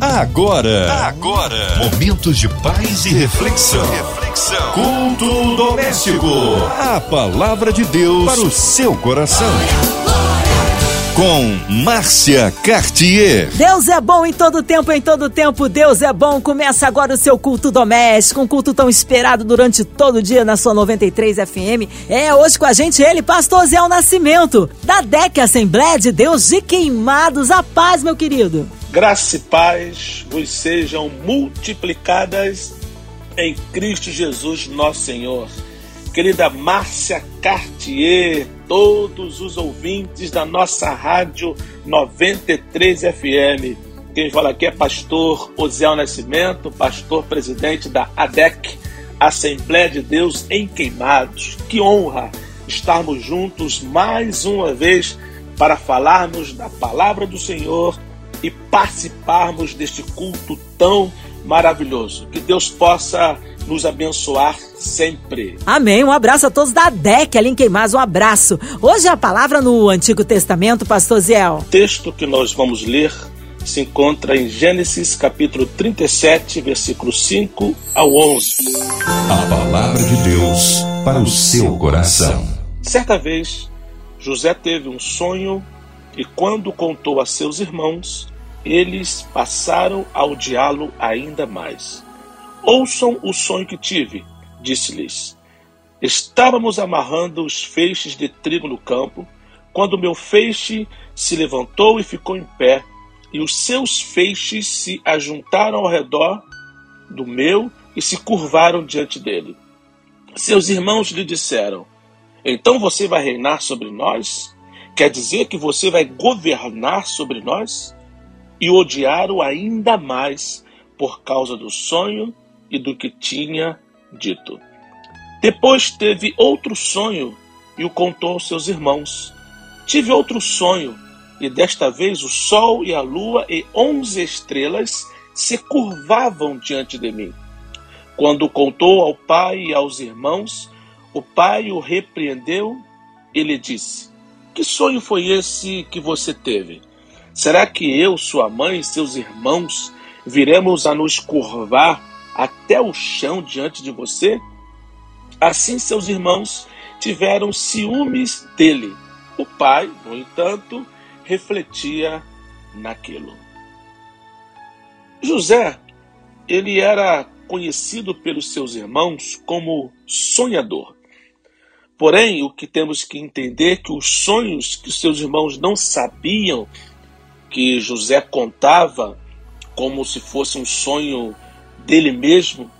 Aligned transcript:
Agora, 0.00 0.92
agora, 1.08 1.76
momentos 1.78 2.38
de 2.38 2.48
paz 2.48 3.04
e 3.04 3.08
reflexão. 3.08 3.84
reflexão. 3.90 4.72
Culto 4.72 5.56
doméstico. 5.56 6.28
A 6.78 7.00
palavra 7.00 7.72
de 7.72 7.84
Deus 7.84 8.24
para 8.24 8.40
o 8.40 8.48
seu 8.48 8.94
coração. 8.94 9.50
Com 11.16 11.58
Márcia 11.82 12.54
Cartier. 12.62 13.50
Deus 13.54 13.88
é 13.88 14.00
bom 14.00 14.24
em 14.24 14.32
todo 14.32 14.62
tempo, 14.62 14.92
em 14.92 15.00
todo 15.00 15.28
tempo. 15.28 15.68
Deus 15.68 16.00
é 16.00 16.12
bom. 16.12 16.40
Começa 16.40 16.86
agora 16.86 17.14
o 17.14 17.16
seu 17.16 17.36
culto 17.36 17.72
doméstico, 17.72 18.40
um 18.40 18.46
culto 18.46 18.72
tão 18.72 18.88
esperado 18.88 19.42
durante 19.42 19.82
todo 19.82 20.18
o 20.18 20.22
dia 20.22 20.44
na 20.44 20.56
sua 20.56 20.74
93 20.74 21.38
FM. 21.38 21.90
É 22.08 22.32
hoje 22.32 22.56
com 22.56 22.66
a 22.66 22.72
gente 22.72 23.02
ele, 23.02 23.20
Pastor 23.20 23.66
Zé 23.66 23.80
Nascimento, 23.88 24.70
da 24.84 25.00
DEC 25.00 25.40
Assembleia 25.40 25.98
de 25.98 26.12
Deus 26.12 26.46
de 26.46 26.62
Queimados. 26.62 27.50
A 27.50 27.64
paz, 27.64 28.04
meu 28.04 28.14
querido. 28.14 28.77
Graça 28.90 29.36
e 29.36 29.40
paz 29.40 30.24
vos 30.30 30.48
sejam 30.48 31.10
multiplicadas 31.10 32.74
em 33.36 33.54
Cristo 33.70 34.10
Jesus, 34.10 34.66
nosso 34.66 35.00
Senhor. 35.00 35.46
Querida 36.14 36.48
Márcia 36.48 37.22
Cartier, 37.42 38.46
todos 38.66 39.42
os 39.42 39.58
ouvintes 39.58 40.30
da 40.30 40.46
nossa 40.46 40.88
rádio 40.94 41.54
93 41.84 43.02
FM. 43.02 43.76
Quem 44.14 44.30
fala 44.30 44.50
aqui 44.50 44.64
é 44.64 44.70
pastor 44.70 45.52
Osiel 45.58 45.94
Nascimento, 45.94 46.70
pastor 46.70 47.24
presidente 47.24 47.90
da 47.90 48.08
ADEC, 48.16 48.78
Assembleia 49.20 49.90
de 49.90 50.00
Deus 50.00 50.46
em 50.48 50.66
Queimados. 50.66 51.58
Que 51.68 51.78
honra 51.78 52.32
estarmos 52.66 53.22
juntos 53.22 53.82
mais 53.82 54.46
uma 54.46 54.72
vez 54.72 55.18
para 55.58 55.76
falarmos 55.76 56.54
da 56.54 56.70
palavra 56.70 57.26
do 57.26 57.36
Senhor 57.36 58.07
e 58.42 58.50
participarmos 58.50 59.74
deste 59.74 60.02
culto 60.02 60.58
tão 60.76 61.12
maravilhoso. 61.44 62.26
Que 62.30 62.40
Deus 62.40 62.68
possa 62.68 63.38
nos 63.66 63.84
abençoar 63.84 64.56
sempre. 64.76 65.58
Amém. 65.66 66.02
Um 66.02 66.10
abraço 66.10 66.46
a 66.46 66.50
todos 66.50 66.72
da 66.72 66.90
DEC, 66.90 67.36
ali 67.36 67.50
em 67.50 67.54
Queimados, 67.54 67.94
um 67.94 67.98
abraço. 67.98 68.58
Hoje 68.80 69.06
a 69.08 69.16
palavra 69.16 69.60
no 69.60 69.88
Antigo 69.88 70.24
Testamento, 70.24 70.86
pastor 70.86 71.20
Ziel. 71.20 71.58
O 71.60 71.64
texto 71.64 72.12
que 72.12 72.26
nós 72.26 72.52
vamos 72.52 72.84
ler 72.84 73.12
se 73.64 73.82
encontra 73.82 74.36
em 74.36 74.48
Gênesis 74.48 75.14
capítulo 75.14 75.66
37, 75.66 76.60
versículo 76.62 77.12
5 77.12 77.74
ao 77.94 78.14
11. 78.14 78.56
A 79.04 79.46
palavra 79.46 80.02
de 80.02 80.16
Deus 80.22 80.78
para 81.04 81.18
o 81.18 81.26
seu 81.26 81.76
coração. 81.76 82.46
Certa 82.82 83.18
vez, 83.18 83.68
José 84.18 84.54
teve 84.54 84.88
um 84.88 84.98
sonho 84.98 85.62
e 86.18 86.24
quando 86.24 86.72
contou 86.72 87.20
a 87.20 87.24
seus 87.24 87.60
irmãos, 87.60 88.26
eles 88.64 89.22
passaram 89.32 90.04
a 90.12 90.24
odiá-lo 90.24 90.92
ainda 90.98 91.46
mais. 91.46 92.04
Ouçam 92.60 93.20
o 93.22 93.32
sonho 93.32 93.64
que 93.64 93.78
tive, 93.78 94.24
disse-lhes. 94.60 95.38
Estávamos 96.02 96.80
amarrando 96.80 97.44
os 97.44 97.62
feixes 97.62 98.16
de 98.16 98.28
trigo 98.28 98.66
no 98.66 98.76
campo, 98.76 99.26
quando 99.72 99.96
meu 99.96 100.12
feixe 100.12 100.88
se 101.14 101.36
levantou 101.36 102.00
e 102.00 102.02
ficou 102.02 102.36
em 102.36 102.44
pé, 102.58 102.82
e 103.32 103.38
os 103.38 103.56
seus 103.56 104.00
feixes 104.00 104.66
se 104.66 105.00
ajuntaram 105.04 105.78
ao 105.78 105.88
redor 105.88 106.42
do 107.08 107.24
meu 107.24 107.70
e 107.94 108.02
se 108.02 108.16
curvaram 108.16 108.84
diante 108.84 109.20
dele. 109.20 109.56
Seus 110.34 110.68
irmãos 110.68 111.12
lhe 111.12 111.24
disseram: 111.24 111.86
Então 112.44 112.80
você 112.80 113.06
vai 113.06 113.22
reinar 113.22 113.62
sobre 113.62 113.88
nós? 113.88 114.57
Quer 114.98 115.10
dizer 115.10 115.44
que 115.44 115.56
você 115.56 115.92
vai 115.92 116.04
governar 116.04 117.06
sobre 117.06 117.40
nós? 117.40 117.94
E 118.60 118.68
odiar-o 118.68 119.40
ainda 119.40 119.96
mais 119.96 120.64
por 120.98 121.22
causa 121.22 121.56
do 121.56 121.70
sonho 121.70 122.34
e 122.68 122.80
do 122.80 122.96
que 122.96 123.08
tinha 123.08 123.78
dito. 124.12 124.58
Depois 125.40 125.92
teve 125.92 126.34
outro 126.36 126.74
sonho 126.74 127.32
e 127.78 127.84
o 127.84 127.90
contou 127.90 128.30
aos 128.30 128.48
seus 128.48 128.66
irmãos. 128.66 129.32
Tive 129.86 130.10
outro 130.10 130.40
sonho, 130.40 130.98
e 131.40 131.48
desta 131.48 131.92
vez 131.92 132.24
o 132.24 132.28
sol 132.28 132.84
e 132.84 132.92
a 132.92 133.00
lua 133.00 133.46
e 133.48 133.64
onze 133.72 134.20
estrelas 134.20 135.06
se 135.32 135.58
curvavam 135.58 136.58
diante 136.58 136.98
de 136.98 137.12
mim. 137.12 137.32
Quando 138.16 138.50
contou 138.50 139.02
ao 139.02 139.14
pai 139.14 139.58
e 139.66 139.72
aos 139.72 140.00
irmãos, 140.00 140.68
o 141.14 141.22
pai 141.22 141.70
o 141.70 141.78
repreendeu 141.78 142.76
e 143.32 143.44
lhe 143.44 143.56
disse: 143.56 144.17
que 144.58 144.64
sonho 144.64 145.00
foi 145.00 145.28
esse 145.28 145.86
que 145.88 146.00
você 146.00 146.34
teve? 146.34 146.82
Será 147.32 147.64
que 147.64 147.96
eu, 147.96 148.18
sua 148.18 148.48
mãe 148.48 148.80
e 148.80 148.84
seus 148.84 149.14
irmãos 149.14 149.92
viremos 150.26 150.84
a 150.84 150.96
nos 150.96 151.20
curvar 151.20 152.02
até 152.34 152.80
o 152.80 152.92
chão 152.92 153.40
diante 153.40 153.84
de 153.84 153.92
você? 153.92 154.40
Assim 155.40 155.78
seus 155.78 156.08
irmãos 156.08 156.66
tiveram 156.98 157.52
ciúmes 157.52 158.48
dele. 158.56 158.92
O 159.38 159.46
pai, 159.46 159.88
no 160.04 160.12
entanto, 160.12 160.84
refletia 161.22 162.20
naquilo. 162.74 163.36
José, 165.22 165.78
ele 166.48 166.80
era 166.80 167.22
conhecido 167.46 168.12
pelos 168.12 168.52
seus 168.52 168.74
irmãos 168.74 169.40
como 169.46 169.92
sonhador. 170.04 170.97
Porém, 171.98 172.44
o 172.44 172.50
que 172.50 172.68
temos 172.68 173.02
que 173.02 173.18
entender 173.18 173.72
é 173.72 173.76
que 173.76 173.92
os 173.92 174.08
sonhos 174.08 174.76
que 174.76 174.92
seus 174.92 175.18
irmãos 175.18 175.58
não 175.58 175.74
sabiam 175.74 176.68
que 177.50 177.80
José 177.80 178.20
contava 178.20 179.18
como 179.74 180.04
se 180.04 180.20
fosse 180.20 180.58
um 180.58 180.64
sonho 180.64 181.34
dele 181.84 182.12
mesmo, 182.12 182.70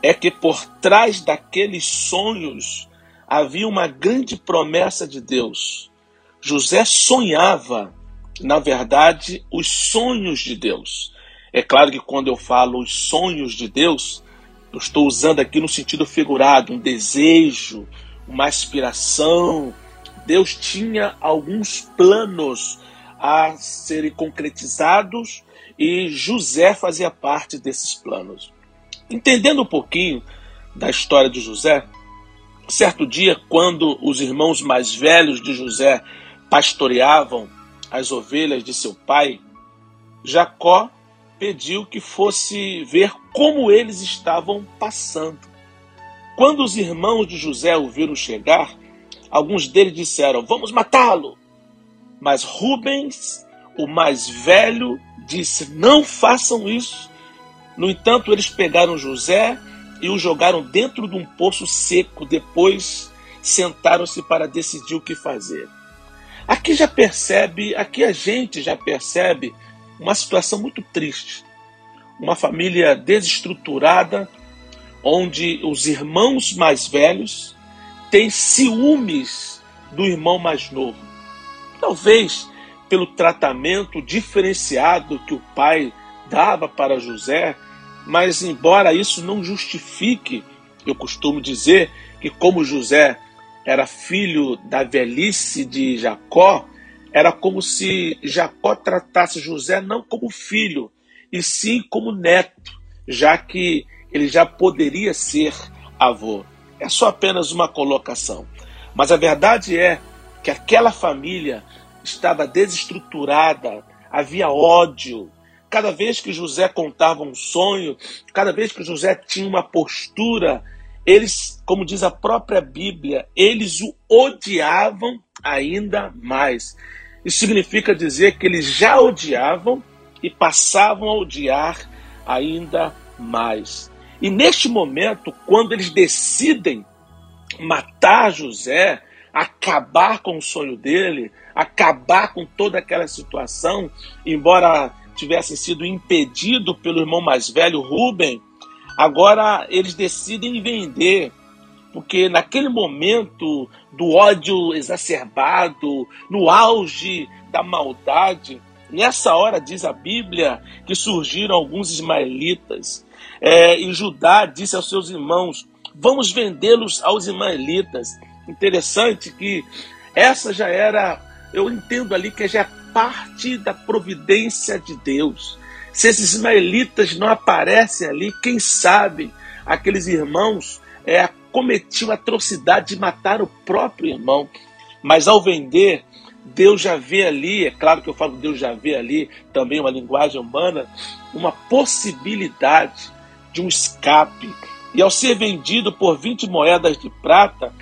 é 0.00 0.14
que 0.14 0.30
por 0.30 0.64
trás 0.80 1.20
daqueles 1.20 1.84
sonhos 1.84 2.88
havia 3.26 3.66
uma 3.66 3.88
grande 3.88 4.36
promessa 4.36 5.08
de 5.08 5.20
Deus. 5.20 5.90
José 6.40 6.84
sonhava, 6.84 7.92
na 8.40 8.60
verdade, 8.60 9.44
os 9.52 9.66
sonhos 9.66 10.38
de 10.38 10.54
Deus. 10.54 11.12
É 11.52 11.62
claro 11.62 11.90
que 11.90 11.98
quando 11.98 12.28
eu 12.28 12.36
falo 12.36 12.80
os 12.80 13.08
sonhos 13.08 13.54
de 13.54 13.66
Deus, 13.68 14.22
eu 14.72 14.78
estou 14.78 15.04
usando 15.06 15.40
aqui 15.40 15.60
no 15.60 15.68
sentido 15.68 16.06
figurado, 16.06 16.72
um 16.72 16.78
desejo, 16.78 17.88
uma 18.28 18.46
aspiração. 18.46 19.74
Deus 20.26 20.54
tinha 20.54 21.16
alguns 21.20 21.80
planos 21.96 22.78
a 23.18 23.56
serem 23.56 24.10
concretizados 24.10 25.42
e 25.78 26.08
José 26.08 26.74
fazia 26.74 27.10
parte 27.10 27.58
desses 27.58 27.94
planos. 27.94 28.52
Entendendo 29.10 29.62
um 29.62 29.66
pouquinho 29.66 30.22
da 30.74 30.90
história 30.90 31.30
de 31.30 31.40
José, 31.40 31.84
certo 32.68 33.06
dia, 33.06 33.40
quando 33.48 33.98
os 34.02 34.20
irmãos 34.20 34.60
mais 34.60 34.94
velhos 34.94 35.42
de 35.42 35.54
José 35.54 36.02
pastoreavam 36.50 37.48
as 37.90 38.12
ovelhas 38.12 38.62
de 38.62 38.74
seu 38.74 38.94
pai, 38.94 39.40
Jacó 40.22 40.90
pediu 41.38 41.86
que 41.86 42.00
fosse 42.00 42.84
ver 42.84 43.12
como 43.32 43.70
eles 43.70 44.02
estavam 44.02 44.66
passando. 44.78 45.38
Quando 46.38 46.62
os 46.62 46.76
irmãos 46.76 47.26
de 47.26 47.36
José 47.36 47.76
o 47.76 47.88
viram 47.88 48.14
chegar, 48.14 48.72
alguns 49.28 49.66
deles 49.66 49.92
disseram: 49.92 50.46
Vamos 50.46 50.70
matá-lo. 50.70 51.36
Mas 52.20 52.44
Rubens, 52.44 53.44
o 53.76 53.88
mais 53.88 54.28
velho, 54.28 55.00
disse: 55.26 55.68
Não 55.74 56.04
façam 56.04 56.68
isso. 56.68 57.10
No 57.76 57.90
entanto, 57.90 58.32
eles 58.32 58.48
pegaram 58.48 58.96
José 58.96 59.58
e 60.00 60.08
o 60.08 60.16
jogaram 60.16 60.62
dentro 60.62 61.08
de 61.08 61.16
um 61.16 61.26
poço 61.26 61.66
seco. 61.66 62.24
Depois 62.24 63.12
sentaram-se 63.42 64.22
para 64.22 64.46
decidir 64.46 64.94
o 64.94 65.00
que 65.00 65.16
fazer. 65.16 65.68
Aqui 66.46 66.72
já 66.72 66.86
percebe, 66.86 67.74
aqui 67.74 68.04
a 68.04 68.12
gente 68.12 68.62
já 68.62 68.76
percebe 68.76 69.52
uma 69.98 70.14
situação 70.14 70.60
muito 70.60 70.82
triste. 70.82 71.44
Uma 72.20 72.36
família 72.36 72.94
desestruturada, 72.94 74.30
onde 75.02 75.60
os 75.64 75.86
irmãos 75.86 76.52
mais 76.54 76.86
velhos 76.86 77.56
têm 78.10 78.30
ciúmes 78.30 79.62
do 79.92 80.04
irmão 80.04 80.38
mais 80.38 80.70
novo. 80.70 80.98
Talvez 81.80 82.48
pelo 82.88 83.06
tratamento 83.06 84.00
diferenciado 84.00 85.18
que 85.20 85.34
o 85.34 85.42
pai 85.54 85.92
dava 86.28 86.68
para 86.68 86.98
José, 86.98 87.56
mas 88.06 88.42
embora 88.42 88.92
isso 88.92 89.22
não 89.22 89.44
justifique, 89.44 90.42
eu 90.86 90.94
costumo 90.94 91.40
dizer 91.40 91.90
que 92.20 92.30
como 92.30 92.64
José 92.64 93.18
era 93.64 93.86
filho 93.86 94.56
da 94.64 94.82
velhice 94.82 95.64
de 95.64 95.98
Jacó, 95.98 96.66
era 97.12 97.32
como 97.32 97.60
se 97.60 98.18
Jacó 98.22 98.74
tratasse 98.74 99.40
José 99.40 99.80
não 99.80 100.02
como 100.02 100.30
filho, 100.30 100.90
e 101.30 101.42
sim 101.42 101.82
como 101.90 102.12
neto, 102.12 102.72
já 103.06 103.36
que 103.36 103.84
ele 104.12 104.28
já 104.28 104.46
poderia 104.46 105.12
ser 105.14 105.54
avô. 105.98 106.44
É 106.80 106.88
só 106.88 107.08
apenas 107.08 107.52
uma 107.52 107.68
colocação. 107.68 108.46
Mas 108.94 109.12
a 109.12 109.16
verdade 109.16 109.78
é 109.78 110.00
que 110.42 110.50
aquela 110.50 110.92
família 110.92 111.62
estava 112.02 112.46
desestruturada, 112.46 113.84
havia 114.10 114.48
ódio, 114.48 115.30
cada 115.68 115.92
vez 115.92 116.20
que 116.20 116.32
José 116.32 116.68
contava 116.68 117.22
um 117.22 117.34
sonho, 117.34 117.96
cada 118.32 118.52
vez 118.52 118.72
que 118.72 118.82
José 118.82 119.14
tinha 119.14 119.46
uma 119.46 119.62
postura, 119.62 120.62
eles, 121.04 121.62
como 121.64 121.84
diz 121.84 122.02
a 122.02 122.10
própria 122.10 122.60
Bíblia, 122.60 123.26
eles 123.34 123.80
o 123.80 123.94
odiavam 124.08 125.20
ainda 125.42 126.12
mais. 126.20 126.76
Isso 127.24 127.38
significa 127.38 127.94
dizer 127.94 128.38
que 128.38 128.46
eles 128.46 128.66
já 128.66 129.00
odiavam 129.00 129.82
e 130.22 130.30
passavam 130.30 131.08
a 131.08 131.14
odiar 131.14 131.78
ainda 132.26 132.94
mais. 133.18 133.87
E 134.20 134.30
neste 134.30 134.68
momento, 134.68 135.32
quando 135.46 135.72
eles 135.72 135.90
decidem 135.90 136.84
matar 137.60 138.30
José, 138.32 139.02
acabar 139.32 140.20
com 140.20 140.38
o 140.38 140.42
sonho 140.42 140.76
dele, 140.76 141.30
acabar 141.54 142.32
com 142.32 142.44
toda 142.44 142.78
aquela 142.78 143.06
situação, 143.06 143.90
embora 144.26 144.92
tivessem 145.14 145.56
sido 145.56 145.84
impedido 145.84 146.74
pelo 146.74 147.00
irmão 147.00 147.20
mais 147.20 147.48
velho, 147.48 147.80
Rubem, 147.80 148.40
agora 148.96 149.66
eles 149.68 149.94
decidem 149.94 150.62
vender, 150.62 151.32
porque 151.92 152.28
naquele 152.28 152.68
momento 152.68 153.68
do 153.92 154.12
ódio 154.12 154.74
exacerbado, 154.74 156.06
no 156.30 156.48
auge 156.48 157.28
da 157.50 157.62
maldade, 157.62 158.60
nessa 158.90 159.34
hora 159.34 159.60
diz 159.60 159.84
a 159.84 159.92
Bíblia 159.92 160.62
que 160.86 160.94
surgiram 160.94 161.56
alguns 161.56 161.90
ismaelitas, 161.90 163.04
é, 163.40 163.78
e 163.78 163.92
Judá 163.92 164.46
disse 164.46 164.76
aos 164.76 164.88
seus 164.88 165.10
irmãos: 165.10 165.66
Vamos 165.94 166.32
vendê-los 166.32 167.02
aos 167.02 167.26
ismaelitas. 167.26 168.18
Interessante 168.48 169.30
que 169.30 169.64
essa 170.14 170.52
já 170.52 170.68
era, 170.68 171.20
eu 171.52 171.70
entendo 171.70 172.14
ali 172.14 172.30
que 172.30 172.48
já 172.48 172.60
é 172.60 172.68
parte 172.92 173.58
da 173.58 173.74
providência 173.74 174.78
de 174.78 174.96
Deus. 174.96 175.58
Se 175.92 176.08
esses 176.08 176.34
ismaelitas 176.34 177.16
não 177.16 177.28
aparecem 177.28 178.08
ali, 178.08 178.32
quem 178.42 178.58
sabe 178.58 179.32
aqueles 179.66 180.06
irmãos 180.06 180.80
é, 181.04 181.28
cometiam 181.52 182.10
a 182.10 182.14
atrocidade 182.14 182.94
de 182.94 183.00
matar 183.00 183.42
o 183.42 183.46
próprio 183.46 184.14
irmão. 184.14 184.48
Mas 185.02 185.28
ao 185.28 185.42
vender, 185.42 186.04
Deus 186.44 186.80
já 186.80 186.96
vê 186.96 187.26
ali, 187.26 187.66
é 187.66 187.70
claro 187.70 188.02
que 188.02 188.08
eu 188.08 188.14
falo 188.14 188.36
Deus 188.36 188.58
já 188.58 188.72
vê 188.72 188.94
ali, 188.94 189.28
também 189.52 189.80
uma 189.80 189.90
linguagem 189.90 190.40
humana, 190.40 190.86
uma 191.34 191.52
possibilidade 191.52 193.10
de 193.52 193.62
um 193.62 193.68
escape. 193.68 194.52
E 194.94 195.02
ao 195.02 195.10
ser 195.10 195.34
vendido 195.34 195.92
por 195.92 196.16
20 196.16 196.48
moedas 196.48 196.96
de 196.96 197.10
prata, 197.10 197.72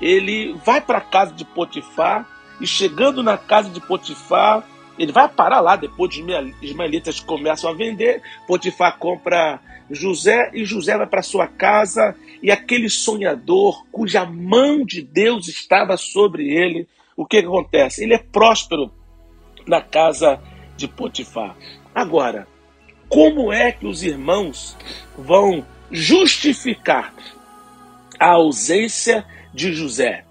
ele 0.00 0.54
vai 0.64 0.80
para 0.80 0.98
a 0.98 1.02
casa 1.02 1.32
de 1.32 1.44
Potifar 1.44 2.28
e 2.60 2.66
chegando 2.66 3.22
na 3.22 3.36
casa 3.36 3.68
de 3.70 3.80
Potifar, 3.80 4.64
ele 4.98 5.12
vai 5.12 5.28
parar 5.28 5.60
lá 5.60 5.76
depois 5.76 6.10
de 6.10 6.24
ismaelitas 6.62 7.18
começam 7.20 7.68
a 7.68 7.74
vender. 7.74 8.22
Potifar 8.46 8.96
compra 8.98 9.60
José 9.90 10.50
e 10.54 10.64
José 10.64 10.96
vai 10.96 11.06
para 11.06 11.22
sua 11.22 11.46
casa 11.46 12.14
e 12.42 12.50
aquele 12.50 12.88
sonhador 12.88 13.84
cuja 13.90 14.24
mão 14.24 14.84
de 14.84 15.02
Deus 15.02 15.48
estava 15.48 15.96
sobre 15.96 16.48
ele, 16.48 16.88
o 17.16 17.26
que, 17.26 17.40
que 17.40 17.46
acontece? 17.46 18.02
Ele 18.02 18.14
é 18.14 18.18
próspero 18.18 18.90
na 19.66 19.80
casa 19.80 20.40
de 20.76 20.86
Potifar. 20.86 21.56
Agora, 21.94 22.46
como 23.08 23.52
é 23.52 23.72
que 23.72 23.86
os 23.86 24.02
irmãos 24.02 24.76
vão 25.16 25.64
justificar 25.90 27.14
a 28.18 28.32
ausência 28.32 29.24
de 29.52 29.72
José? 29.72 30.24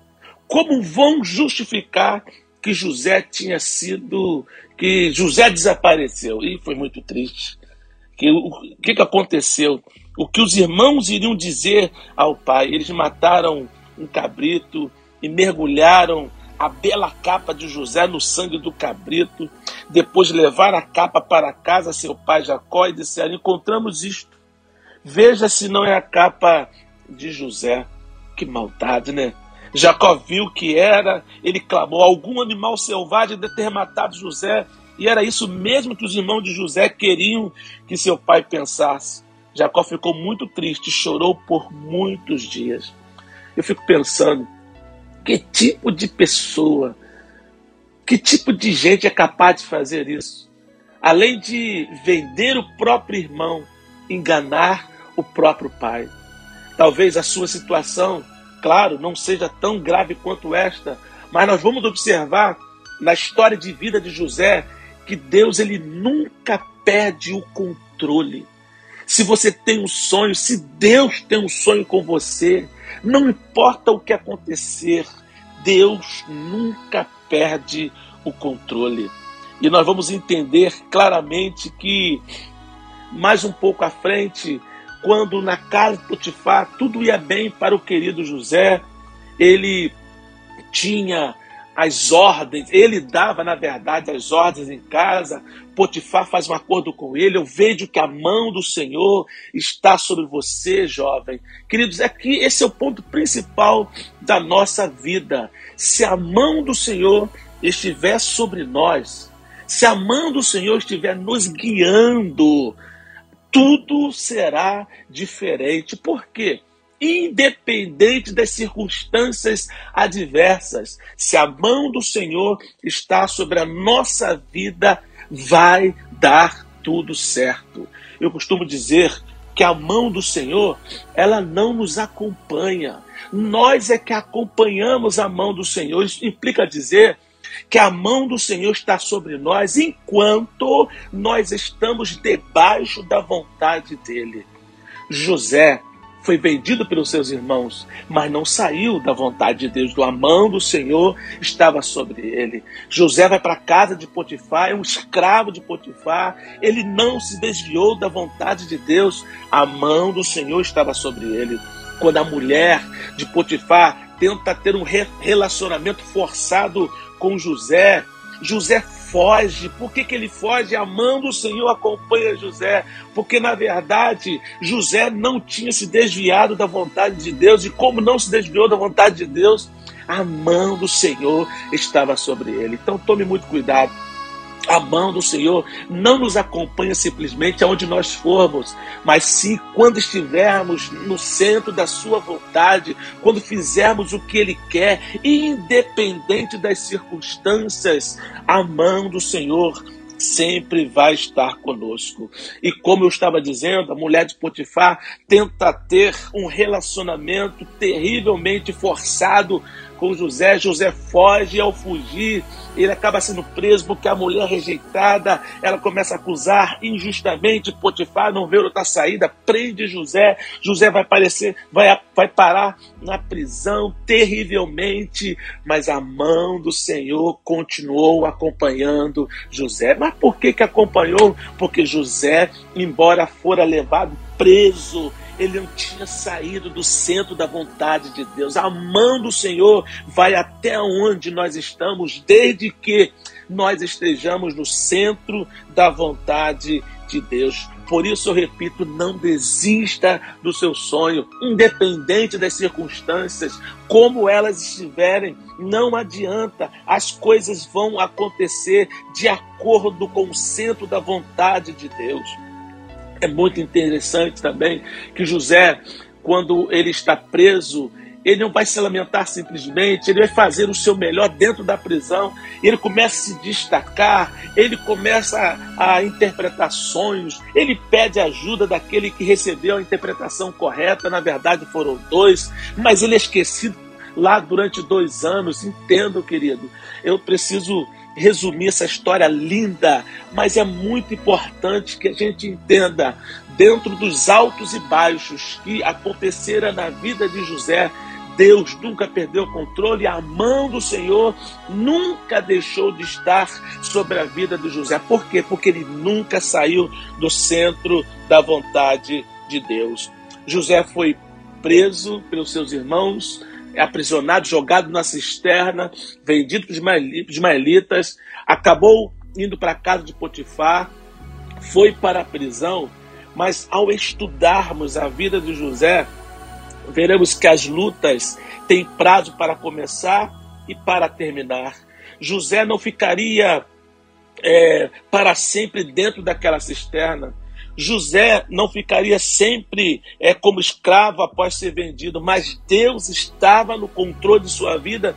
Como 0.47 0.81
vão 0.81 1.23
justificar 1.23 2.23
que 2.61 2.73
José 2.73 3.21
tinha 3.21 3.59
sido, 3.59 4.45
que 4.77 5.11
José 5.11 5.49
desapareceu? 5.49 6.43
E 6.43 6.59
foi 6.63 6.75
muito 6.75 7.01
triste. 7.01 7.57
Que, 8.17 8.31
o 8.31 8.75
que, 8.81 8.93
que 8.93 9.01
aconteceu? 9.01 9.83
O 10.17 10.27
que 10.27 10.41
os 10.41 10.55
irmãos 10.55 11.09
iriam 11.09 11.35
dizer 11.35 11.91
ao 12.15 12.35
pai? 12.35 12.67
Eles 12.67 12.89
mataram 12.89 13.67
um 13.97 14.05
cabrito 14.05 14.91
e 15.21 15.29
mergulharam 15.29 16.29
a 16.57 16.69
bela 16.69 17.11
capa 17.11 17.53
de 17.53 17.67
José 17.67 18.07
no 18.07 18.21
sangue 18.21 18.57
do 18.57 18.71
cabrito, 18.71 19.49
depois 19.89 20.31
levar 20.31 20.73
a 20.73 20.81
capa 20.81 21.19
para 21.19 21.51
casa 21.53 21.93
seu 21.93 22.15
pai 22.15 22.43
Jacó 22.43 22.87
e 22.87 22.93
disseram: 22.93 23.35
Encontramos 23.35 24.03
isto. 24.03 24.37
Veja 25.03 25.49
se 25.49 25.67
não 25.67 25.83
é 25.83 25.95
a 25.95 26.01
capa 26.01 26.69
de 27.09 27.31
José. 27.31 27.85
Que 28.35 28.45
maldade, 28.45 29.11
né? 29.11 29.33
Jacó 29.73 30.15
viu 30.15 30.49
que 30.51 30.77
era, 30.77 31.23
ele 31.43 31.59
clamou: 31.59 32.01
algum 32.01 32.41
animal 32.41 32.77
selvagem 32.77 33.37
deve 33.37 33.55
ter 33.55 33.69
matado 33.69 34.15
José. 34.15 34.65
E 34.97 35.07
era 35.07 35.23
isso 35.23 35.47
mesmo 35.47 35.95
que 35.95 36.05
os 36.05 36.15
irmãos 36.15 36.43
de 36.43 36.53
José 36.53 36.87
queriam 36.87 37.51
que 37.87 37.97
seu 37.97 38.17
pai 38.17 38.43
pensasse. 38.43 39.23
Jacó 39.55 39.83
ficou 39.83 40.13
muito 40.13 40.47
triste, 40.47 40.91
chorou 40.91 41.35
por 41.35 41.71
muitos 41.71 42.43
dias. 42.43 42.93
Eu 43.57 43.63
fico 43.63 43.85
pensando, 43.85 44.47
que 45.23 45.37
tipo 45.37 45.91
de 45.91 46.07
pessoa, 46.07 46.95
que 48.05 48.17
tipo 48.17 48.51
de 48.51 48.73
gente 48.73 49.07
é 49.07 49.09
capaz 49.09 49.61
de 49.61 49.67
fazer 49.67 50.09
isso? 50.09 50.51
Além 51.01 51.39
de 51.39 51.87
vender 52.05 52.57
o 52.57 52.77
próprio 52.77 53.19
irmão, 53.19 53.63
enganar 54.09 54.89
o 55.15 55.23
próprio 55.23 55.69
pai. 55.69 56.09
Talvez 56.77 57.17
a 57.17 57.23
sua 57.23 57.47
situação, 57.47 58.23
claro, 58.61 58.99
não 58.99 59.15
seja 59.15 59.47
tão 59.47 59.79
grave 59.79 60.15
quanto 60.15 60.55
esta, 60.55 60.97
mas 61.31 61.47
nós 61.47 61.61
vamos 61.61 61.83
observar 61.83 62.57
na 62.99 63.13
história 63.13 63.57
de 63.57 63.71
vida 63.71 63.99
de 63.99 64.09
José 64.09 64.65
que 65.05 65.15
Deus 65.15 65.59
ele 65.59 65.77
nunca 65.77 66.59
perde 66.83 67.33
o 67.33 67.41
controle. 67.53 68.45
Se 69.13 69.21
você 69.21 69.51
tem 69.51 69.79
um 69.79 69.87
sonho, 69.87 70.33
se 70.33 70.57
Deus 70.57 71.21
tem 71.21 71.37
um 71.37 71.47
sonho 71.47 71.85
com 71.85 72.01
você, 72.01 72.67
não 73.03 73.29
importa 73.29 73.91
o 73.91 73.99
que 73.99 74.11
acontecer, 74.11 75.05
Deus 75.63 76.25
nunca 76.27 77.05
perde 77.29 77.91
o 78.25 78.33
controle. 78.33 79.11
E 79.61 79.69
nós 79.69 79.85
vamos 79.85 80.09
entender 80.09 80.73
claramente 80.89 81.69
que 81.69 82.19
mais 83.11 83.43
um 83.43 83.51
pouco 83.51 83.85
à 83.85 83.91
frente, 83.91 84.59
quando 85.03 85.43
na 85.43 85.57
casa 85.57 85.97
de 85.97 86.07
Potifar 86.07 86.71
tudo 86.79 87.03
ia 87.03 87.15
bem 87.15 87.51
para 87.51 87.75
o 87.75 87.79
querido 87.79 88.25
José, 88.25 88.81
ele 89.37 89.93
tinha 90.71 91.35
as 91.75 92.11
ordens, 92.11 92.69
ele 92.71 92.99
dava, 92.99 93.43
na 93.43 93.55
verdade, 93.55 94.11
as 94.11 94.31
ordens 94.31 94.69
em 94.69 94.79
casa. 94.79 95.43
Potifar 95.75 96.27
faz 96.27 96.47
um 96.47 96.53
acordo 96.53 96.93
com 96.93 97.17
ele. 97.17 97.37
Eu 97.37 97.45
vejo 97.45 97.87
que 97.87 97.99
a 97.99 98.07
mão 98.07 98.51
do 98.51 98.61
Senhor 98.61 99.25
está 99.53 99.97
sobre 99.97 100.27
você, 100.27 100.87
jovem. 100.87 101.39
Queridos, 101.67 101.99
é 101.99 102.07
que 102.07 102.35
esse 102.35 102.63
é 102.63 102.65
o 102.65 102.69
ponto 102.69 103.01
principal 103.01 103.91
da 104.21 104.39
nossa 104.39 104.87
vida. 104.87 105.49
Se 105.75 106.03
a 106.05 106.15
mão 106.15 106.63
do 106.63 106.75
Senhor 106.75 107.27
estiver 107.61 108.19
sobre 108.19 108.65
nós, 108.65 109.31
se 109.65 109.85
a 109.85 109.95
mão 109.95 110.31
do 110.31 110.43
Senhor 110.43 110.77
estiver 110.77 111.15
nos 111.15 111.47
guiando, 111.47 112.75
tudo 113.51 114.11
será 114.11 114.85
diferente. 115.09 115.95
Por 115.95 116.27
quê? 116.27 116.61
Independente 117.03 118.33
das 118.33 118.51
circunstâncias 118.51 119.67
adversas. 119.93 120.97
Se 121.17 121.35
a 121.35 121.45
mão 121.47 121.91
do 121.91 122.01
Senhor 122.01 122.57
está 122.83 123.27
sobre 123.27 123.59
a 123.59 123.65
nossa 123.65 124.41
vida, 124.51 125.01
vai 125.29 125.93
dar 126.11 126.65
tudo 126.81 127.13
certo. 127.13 127.87
Eu 128.19 128.31
costumo 128.31 128.65
dizer 128.65 129.13
que 129.55 129.63
a 129.63 129.73
mão 129.73 130.11
do 130.11 130.21
Senhor, 130.21 130.77
ela 131.13 131.41
não 131.41 131.73
nos 131.73 131.97
acompanha. 131.97 133.03
Nós 133.31 133.89
é 133.89 133.97
que 133.97 134.13
acompanhamos 134.13 135.19
a 135.19 135.29
mão 135.29 135.53
do 135.53 135.63
Senhor. 135.63 136.03
Isso 136.03 136.25
implica 136.25 136.65
dizer 136.65 137.17
que 137.69 137.77
a 137.77 137.91
mão 137.91 138.27
do 138.27 138.39
Senhor 138.39 138.71
está 138.71 138.97
sobre 138.97 139.37
nós 139.37 139.77
enquanto 139.77 140.89
nós 141.11 141.51
estamos 141.51 142.17
debaixo 142.17 143.03
da 143.03 143.19
vontade 143.19 143.95
dele. 143.97 144.45
José 145.09 145.81
foi 146.23 146.37
vendido 146.37 146.87
pelos 146.87 147.09
seus 147.09 147.29
irmãos, 147.29 147.85
mas 148.09 148.31
não 148.31 148.45
saiu 148.45 148.99
da 148.99 149.13
vontade 149.13 149.59
de 149.59 149.67
Deus, 149.67 149.93
do 149.93 150.03
amão 150.03 150.49
do 150.49 150.59
Senhor 150.59 151.15
estava 151.41 151.81
sobre 151.81 152.21
ele. 152.21 152.63
José 152.89 153.27
vai 153.27 153.39
para 153.39 153.53
a 153.53 153.59
casa 153.59 153.95
de 153.95 154.07
Potifar, 154.07 154.71
é 154.71 154.73
um 154.73 154.81
escravo 154.81 155.51
de 155.51 155.59
Potifar, 155.59 156.37
ele 156.61 156.83
não 156.83 157.19
se 157.19 157.39
desviou 157.39 157.99
da 157.99 158.07
vontade 158.07 158.67
de 158.67 158.77
Deus, 158.77 159.25
a 159.51 159.65
mão 159.65 160.11
do 160.11 160.23
Senhor 160.23 160.61
estava 160.61 160.93
sobre 160.93 161.25
ele. 161.25 161.59
Quando 161.99 162.17
a 162.17 162.23
mulher 162.23 162.81
de 163.17 163.25
Potifar 163.25 164.15
tenta 164.17 164.55
ter 164.55 164.75
um 164.75 164.83
relacionamento 164.83 166.01
forçado 166.01 166.89
com 167.19 167.37
José, 167.37 168.05
José 168.41 168.81
foge. 169.13 169.69
Por 169.69 169.91
que, 169.91 170.03
que 170.03 170.15
ele 170.15 170.27
foge? 170.27 170.75
A 170.75 170.83
mão 170.83 171.21
do 171.21 171.31
Senhor 171.31 171.69
acompanha 171.69 172.35
José. 172.35 172.83
Porque, 173.13 173.39
na 173.39 173.53
verdade, 173.53 174.41
José 174.59 175.11
não 175.11 175.39
tinha 175.39 175.71
se 175.71 175.85
desviado 175.85 176.55
da 176.55 176.65
vontade 176.65 177.17
de 177.17 177.31
Deus. 177.31 177.63
E 177.63 177.69
como 177.69 178.01
não 178.01 178.17
se 178.17 178.31
desviou 178.31 178.67
da 178.67 178.75
vontade 178.75 179.17
de 179.17 179.27
Deus, 179.27 179.69
a 180.07 180.23
mão 180.23 180.75
do 180.75 180.87
Senhor 180.87 181.47
estava 181.71 182.17
sobre 182.17 182.49
ele. 182.51 182.79
Então, 182.81 182.97
tome 182.97 183.23
muito 183.23 183.45
cuidado. 183.45 183.91
A 184.67 184.79
mão 184.79 185.11
do 185.11 185.21
Senhor 185.21 185.65
não 185.89 186.17
nos 186.17 186.37
acompanha 186.37 186.95
simplesmente 186.95 187.63
aonde 187.63 187.85
nós 187.85 188.13
formos, 188.13 188.75
mas 189.03 189.25
sim 189.25 189.59
quando 189.75 189.99
estivermos 189.99 190.89
no 190.89 191.17
centro 191.17 191.71
da 191.71 191.85
Sua 191.85 192.19
vontade, 192.19 192.95
quando 193.21 193.41
fizermos 193.41 194.13
o 194.13 194.19
que 194.19 194.37
Ele 194.37 194.57
quer, 194.69 195.01
independente 195.23 196.57
das 196.57 196.79
circunstâncias, 196.79 198.17
a 198.47 198.63
mão 198.63 199.09
do 199.09 199.19
Senhor 199.19 199.83
sempre 200.17 200.85
vai 200.85 201.13
estar 201.13 201.55
conosco. 201.57 202.31
E 202.61 202.71
como 202.71 203.03
eu 203.03 203.09
estava 203.09 203.41
dizendo, 203.41 203.91
a 203.91 203.95
mulher 203.95 204.25
de 204.25 204.35
Potifar 204.35 204.99
tenta 205.27 205.73
ter 205.73 206.15
um 206.33 206.47
relacionamento 206.47 207.65
terrivelmente 207.77 208.71
forçado 208.71 209.61
com 210.03 210.13
José. 210.13 210.59
José 210.59 210.91
foge 210.91 211.61
ao 211.61 211.71
fugir, 211.71 212.43
ele 212.75 212.91
acaba 212.91 213.21
sendo 213.21 213.41
preso 213.41 213.85
porque 213.85 214.09
a 214.09 214.13
mulher 214.15 214.49
rejeitada, 214.49 215.41
ela 215.61 215.77
começa 215.77 216.15
a 216.15 216.17
acusar 216.17 216.77
injustamente 216.83 217.71
Potifar, 217.71 218.33
não 218.33 218.45
vê 218.45 218.57
outra 218.57 218.83
saída, 218.83 219.31
prende 219.45 219.87
José. 219.87 220.37
José 220.61 220.91
vai 220.91 221.03
aparecer, 221.03 221.55
vai, 221.71 221.97
vai 222.13 222.27
parar 222.27 222.77
na 223.01 223.17
prisão 223.17 223.95
terrivelmente, 224.05 225.37
mas 225.65 225.87
a 225.87 226.01
mão 226.01 226.59
do 226.59 226.71
Senhor 226.71 227.39
continuou 227.41 228.25
acompanhando 228.25 229.29
José. 229.49 229.95
Mas 229.95 230.13
por 230.15 230.35
que 230.35 230.51
que 230.51 230.63
acompanhou? 230.63 231.33
Porque 231.57 231.85
José, 231.85 232.49
embora 232.75 233.25
fora 233.25 233.63
levado 233.63 234.17
preso, 234.37 235.13
ele 235.37 235.59
não 235.59 235.67
tinha 235.75 236.05
saído 236.05 236.69
do 236.69 236.83
centro 236.83 237.35
da 237.35 237.45
vontade 237.45 238.09
de 238.11 238.25
Deus. 238.35 238.55
A 238.55 238.69
mão 238.69 239.21
do 239.21 239.31
Senhor 239.31 239.85
vai 240.07 240.35
até 240.35 240.79
onde 240.79 241.31
nós 241.31 241.55
estamos, 241.55 242.23
desde 242.25 242.69
que 242.69 243.11
nós 243.49 243.81
estejamos 243.81 244.55
no 244.55 244.65
centro 244.65 245.47
da 245.73 245.89
vontade 245.89 246.83
de 247.07 247.21
Deus. 247.21 247.67
Por 247.87 248.05
isso 248.05 248.29
eu 248.29 248.33
repito, 248.33 248.85
não 248.85 249.17
desista 249.17 250.21
do 250.41 250.53
seu 250.53 250.73
sonho, 250.73 251.27
independente 251.41 252.37
das 252.37 252.53
circunstâncias, 252.53 253.59
como 253.87 254.29
elas 254.29 254.61
estiverem, 254.61 255.37
não 255.59 255.95
adianta, 255.95 256.71
as 256.87 257.11
coisas 257.11 257.65
vão 257.65 257.99
acontecer 257.99 258.87
de 259.13 259.27
acordo 259.27 260.07
com 260.07 260.29
o 260.29 260.33
centro 260.33 260.87
da 260.87 260.99
vontade 260.99 261.73
de 261.73 261.89
Deus. 261.89 262.27
É 263.21 263.27
muito 263.27 263.59
interessante 263.59 264.41
também 264.41 264.83
que 265.15 265.25
José, 265.25 265.79
quando 266.21 266.67
ele 266.71 266.89
está 266.89 267.15
preso, 267.15 267.91
ele 268.23 268.41
não 268.41 268.51
vai 268.51 268.65
se 268.65 268.79
lamentar 268.79 269.27
simplesmente, 269.27 270.09
ele 270.09 270.19
vai 270.19 270.27
fazer 270.27 270.69
o 270.69 270.73
seu 270.73 270.95
melhor 270.95 271.29
dentro 271.29 271.63
da 271.63 271.77
prisão, 271.77 272.33
ele 272.63 272.77
começa 272.77 273.15
a 273.15 273.35
se 273.35 273.43
destacar, 273.43 274.53
ele 274.55 274.77
começa 274.77 275.59
a, 275.77 276.01
interpretar 276.01 276.71
sonhos, 276.71 277.41
ele 277.53 277.79
pede 277.89 278.19
ajuda 278.19 278.65
daquele 278.65 279.11
que 279.11 279.23
recebeu 279.23 279.77
a 279.77 279.81
interpretação 279.81 280.51
correta, 280.51 281.09
na 281.09 281.19
verdade 281.19 281.65
foram 281.65 281.99
dois, 282.09 282.51
mas 282.77 283.03
ele 283.03 283.13
é 283.13 283.17
esquecido 283.17 283.75
lá 284.15 284.39
durante 284.39 284.81
dois 284.81 285.25
anos. 285.25 285.63
Entendo, 285.63 286.23
querido, 286.23 286.69
eu 287.03 287.19
preciso 287.19 287.85
resumir 288.15 288.67
essa 288.67 288.85
história 288.85 289.27
linda, 289.27 290.05
mas 290.31 290.57
é 290.57 290.63
muito 290.63 291.13
importante 291.13 291.97
que 291.97 292.07
a 292.07 292.13
gente 292.13 292.47
entenda, 292.47 293.17
dentro 293.57 293.95
dos 293.95 294.29
altos 294.29 294.73
e 294.73 294.79
baixos 294.79 295.59
que 295.63 295.83
aconteceram 295.83 296.71
na 296.73 296.89
vida 296.89 297.27
de 297.29 297.43
José, 297.43 297.91
Deus 298.35 298.75
nunca 298.81 299.07
perdeu 299.07 299.43
o 299.43 299.51
controle, 299.51 300.07
a 300.07 300.19
mão 300.19 300.69
do 300.69 300.81
Senhor 300.81 301.35
nunca 301.69 302.41
deixou 302.41 302.91
de 302.91 303.03
estar 303.03 303.47
sobre 303.83 304.19
a 304.19 304.23
vida 304.23 304.57
de 304.57 304.69
José. 304.69 304.99
Por 304.99 305.25
quê? 305.25 305.43
Porque 305.43 305.69
ele 305.69 305.85
nunca 305.85 306.41
saiu 306.41 306.89
do 307.19 307.29
centro 307.29 308.03
da 308.27 308.41
vontade 308.41 309.23
de 309.47 309.59
Deus. 309.59 310.11
José 310.47 310.83
foi 310.83 311.15
preso 311.61 312.21
pelos 312.29 312.51
seus 312.51 312.73
irmãos, 312.73 313.45
aprisionado, 313.77 314.47
jogado 314.47 314.89
na 314.89 315.03
cisterna, 315.03 315.91
vendido 316.25 316.67
para 316.67 316.73
os 316.73 317.29
ismaelitas, 317.29 318.17
acabou 318.45 319.13
indo 319.37 319.57
para 319.57 319.71
a 319.71 319.75
casa 319.75 320.03
de 320.03 320.13
Potifar, 320.13 320.91
foi 321.61 321.91
para 321.93 322.21
a 322.21 322.25
prisão, 322.25 322.89
mas 323.35 323.67
ao 323.71 323.89
estudarmos 323.89 324.97
a 324.97 325.07
vida 325.07 325.39
de 325.41 325.53
José, 325.53 326.05
veremos 326.89 327.33
que 327.33 327.47
as 327.47 327.65
lutas 327.65 328.37
têm 328.67 328.85
prazo 328.85 329.35
para 329.37 329.55
começar 329.55 330.31
e 330.67 330.75
para 330.75 331.09
terminar. 331.09 331.75
José 332.19 332.65
não 332.65 332.77
ficaria 332.77 333.65
é, 334.43 334.89
para 335.09 335.35
sempre 335.35 335.83
dentro 335.83 336.21
daquela 336.21 336.59
cisterna. 336.59 337.33
José 337.75 338.45
não 338.49 338.67
ficaria 338.67 339.17
sempre 339.19 340.01
é, 340.19 340.33
como 340.33 340.59
escravo 340.59 341.21
após 341.21 341.55
ser 341.55 341.73
vendido, 341.73 342.21
mas 342.21 342.59
Deus 342.67 343.09
estava 343.09 343.77
no 343.77 343.87
controle 343.87 344.43
de 344.43 344.51
sua 344.51 344.77
vida 344.77 345.15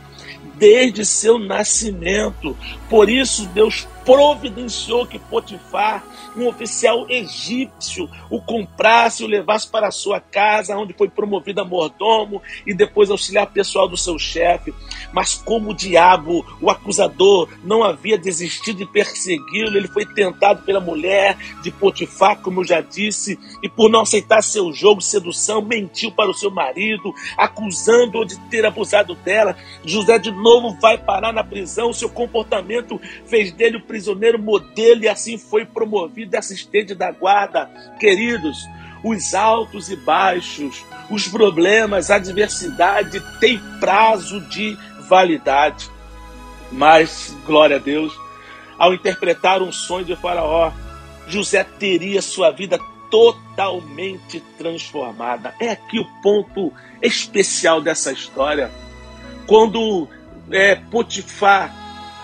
desde 0.55 1.05
seu 1.05 1.37
nascimento. 1.37 2.57
Por 2.89 3.09
isso, 3.09 3.47
Deus 3.49 3.87
providenciou 4.07 5.05
que 5.05 5.19
Potifar, 5.19 6.01
um 6.33 6.47
oficial 6.47 7.09
egípcio, 7.09 8.09
o 8.29 8.41
comprasse 8.41 9.21
e 9.21 9.25
o 9.25 9.29
levasse 9.29 9.67
para 9.67 9.89
a 9.89 9.91
sua 9.91 10.21
casa, 10.21 10.77
onde 10.77 10.93
foi 10.93 11.09
promovido 11.09 11.59
a 11.59 11.65
mordomo 11.65 12.41
e 12.65 12.73
depois 12.73 13.11
auxiliar 13.11 13.47
pessoal 13.47 13.85
do 13.85 13.97
seu 13.97 14.17
chefe. 14.17 14.73
Mas 15.11 15.35
como 15.35 15.71
o 15.71 15.75
diabo, 15.75 16.45
o 16.61 16.69
acusador, 16.69 17.49
não 17.65 17.83
havia 17.83 18.17
desistido 18.17 18.77
de 18.77 18.85
persegui-lo, 18.85 19.75
ele 19.75 19.89
foi 19.89 20.05
tentado 20.05 20.63
pela 20.63 20.79
mulher 20.79 21.37
de 21.61 21.69
Potifar, 21.69 22.37
como 22.41 22.61
eu 22.61 22.65
já 22.65 22.79
disse, 22.79 23.37
e 23.61 23.67
por 23.67 23.91
não 23.91 24.01
aceitar 24.01 24.41
seu 24.41 24.71
jogo, 24.71 25.01
sedução, 25.01 25.61
mentiu 25.61 26.13
para 26.13 26.31
o 26.31 26.33
seu 26.33 26.49
marido, 26.49 27.13
acusando-o 27.37 28.23
de 28.23 28.39
ter 28.49 28.65
abusado 28.65 29.15
dela. 29.15 29.57
José 29.83 30.17
de 30.17 30.31
novo 30.31 30.79
vai 30.79 30.97
parar 30.97 31.33
na 31.33 31.43
prisão, 31.43 31.91
seu 31.91 32.09
comportamento 32.09 33.01
fez 33.25 33.51
dele 33.51 33.75
o 33.75 33.81
prisioneiro 33.97 34.37
modelo 34.37 35.03
e 35.03 35.09
assim 35.09 35.39
foi 35.39 35.65
promovido 35.65 36.37
assistente 36.37 36.93
da 36.93 37.11
guarda. 37.11 37.65
Queridos, 37.99 38.59
os 39.03 39.33
altos 39.33 39.89
e 39.89 39.95
baixos, 39.95 40.85
os 41.09 41.27
problemas, 41.27 42.11
a 42.11 42.15
adversidade 42.15 43.19
têm 43.39 43.59
prazo 43.79 44.39
de 44.41 44.77
validade. 45.09 45.89
Mas, 46.71 47.35
glória 47.45 47.77
a 47.77 47.79
Deus, 47.79 48.13
ao 48.77 48.93
interpretar 48.93 49.63
um 49.63 49.71
sonho 49.71 50.05
de 50.05 50.15
Faraó, 50.15 50.71
José 51.27 51.63
teria 51.63 52.21
sua 52.21 52.51
vida 52.51 52.79
totalmente 53.09 54.41
transformada. 54.59 55.55
É 55.59 55.71
aqui 55.71 55.99
o 55.99 56.05
ponto 56.21 56.71
especial 57.01 57.81
dessa 57.81 58.11
história. 58.11 58.69
Quando 59.47 60.07
é, 60.51 60.75
Potifar 60.75 61.73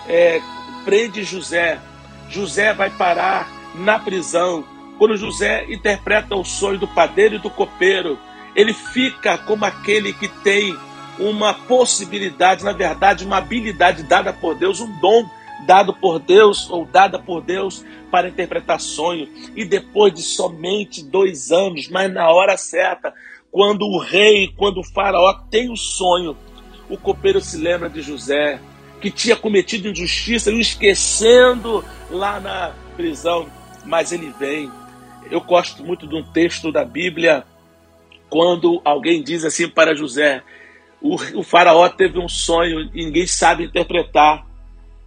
é, 0.08 0.40
prende 0.84 1.24
José. 1.24 1.80
José 2.28 2.72
vai 2.72 2.90
parar 2.90 3.48
na 3.74 3.98
prisão. 3.98 4.64
Quando 4.98 5.16
José 5.16 5.66
interpreta 5.72 6.36
o 6.36 6.44
sonho 6.44 6.78
do 6.78 6.86
padeiro 6.86 7.36
e 7.36 7.38
do 7.38 7.50
copeiro, 7.50 8.18
ele 8.54 8.72
fica 8.72 9.36
como 9.36 9.64
aquele 9.64 10.12
que 10.12 10.28
tem 10.28 10.76
uma 11.18 11.54
possibilidade, 11.54 12.64
na 12.64 12.72
verdade, 12.72 13.24
uma 13.24 13.38
habilidade 13.38 14.02
dada 14.04 14.32
por 14.32 14.54
Deus, 14.54 14.80
um 14.80 15.00
dom 15.00 15.28
dado 15.66 15.94
por 15.94 16.18
Deus 16.18 16.68
ou 16.70 16.84
dada 16.84 17.18
por 17.18 17.40
Deus 17.40 17.84
para 18.10 18.28
interpretar 18.28 18.80
sonho. 18.80 19.28
E 19.56 19.64
depois 19.64 20.12
de 20.12 20.22
somente 20.22 21.04
dois 21.04 21.50
anos, 21.50 21.88
mas 21.88 22.12
na 22.12 22.30
hora 22.30 22.56
certa, 22.56 23.12
quando 23.50 23.82
o 23.82 23.98
rei, 23.98 24.52
quando 24.56 24.80
o 24.80 24.84
faraó 24.84 25.32
tem 25.50 25.70
o 25.70 25.76
sonho, 25.76 26.36
o 26.88 26.96
copeiro 26.96 27.40
se 27.40 27.56
lembra 27.56 27.88
de 27.88 28.02
José, 28.02 28.60
que 29.04 29.10
tinha 29.10 29.36
cometido 29.36 29.86
injustiça, 29.88 30.50
e 30.50 30.54
o 30.54 30.60
esquecendo 30.60 31.84
lá 32.10 32.40
na 32.40 32.74
prisão. 32.96 33.46
Mas 33.84 34.12
ele 34.12 34.32
vem. 34.38 34.70
Eu 35.30 35.42
gosto 35.42 35.84
muito 35.84 36.06
de 36.06 36.16
um 36.16 36.22
texto 36.22 36.72
da 36.72 36.86
Bíblia, 36.86 37.44
quando 38.30 38.80
alguém 38.82 39.22
diz 39.22 39.44
assim 39.44 39.68
para 39.68 39.94
José: 39.94 40.42
o, 41.02 41.16
o 41.38 41.42
faraó 41.42 41.86
teve 41.90 42.18
um 42.18 42.28
sonho 42.28 42.88
e 42.94 43.04
ninguém 43.04 43.26
sabe 43.26 43.64
interpretar. 43.64 44.46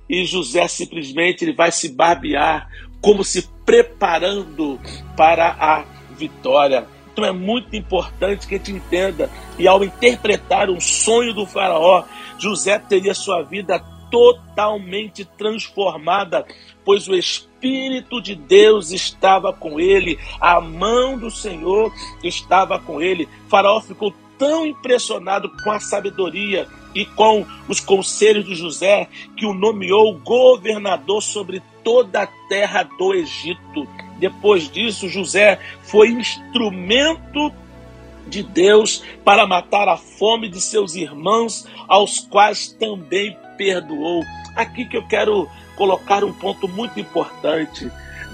E 0.07 0.23
José 0.25 0.67
simplesmente 0.67 1.43
ele 1.43 1.53
vai 1.53 1.71
se 1.71 1.89
barbear, 1.89 2.69
como 3.01 3.23
se 3.23 3.49
preparando 3.65 4.79
para 5.15 5.57
a 5.59 5.85
vitória. 6.11 6.85
Então 7.17 7.25
é 7.27 7.31
muito 7.31 7.75
importante 7.75 8.45
que 8.45 8.53
a 8.53 8.57
gente 8.59 8.71
entenda. 8.71 9.27
E 9.57 9.67
ao 9.67 9.83
interpretar 9.83 10.69
um 10.69 10.79
sonho 10.79 11.33
do 11.33 11.47
faraó, 11.47 12.03
José 12.37 12.77
teria 12.77 13.15
sua 13.15 13.41
vida 13.41 13.83
totalmente 14.11 15.25
transformada, 15.25 16.45
pois 16.85 17.07
o 17.07 17.15
Espírito 17.15 18.21
de 18.21 18.35
Deus 18.35 18.91
estava 18.91 19.51
com 19.51 19.79
ele, 19.79 20.19
a 20.39 20.61
mão 20.61 21.17
do 21.17 21.31
Senhor 21.31 21.91
estava 22.23 22.77
com 22.77 23.01
ele. 23.01 23.27
faraó 23.49 23.81
ficou 23.81 24.13
tão 24.37 24.67
impressionado 24.67 25.49
com 25.63 25.71
a 25.71 25.79
sabedoria 25.79 26.67
e 26.97 27.05
com 27.05 27.45
os 27.67 27.79
conselhos 27.79 28.43
de 28.43 28.55
José 28.55 29.07
que 29.37 29.45
o 29.45 29.53
nomeou 29.53 30.17
governador 30.17 31.21
sobre 31.21 31.61
toda 31.83 32.23
a 32.23 32.27
terra 32.49 32.81
do 32.97 33.13
Egito. 33.13 33.87
Depois 34.17 34.67
disso, 34.67 35.07
José 35.07 35.59
foi 35.83 36.09
instrumento 36.09 37.53
de 38.27 38.41
Deus 38.41 39.03
para 39.23 39.45
matar 39.45 39.87
a 39.87 39.95
fome 39.95 40.49
de 40.49 40.59
seus 40.59 40.95
irmãos, 40.95 41.67
aos 41.87 42.19
quais 42.19 42.67
também 42.67 43.37
perdoou. 43.59 44.23
Aqui 44.55 44.83
que 44.85 44.97
eu 44.97 45.07
quero 45.07 45.47
colocar 45.75 46.23
um 46.23 46.33
ponto 46.33 46.67
muito 46.67 46.99
importante. 46.99 47.91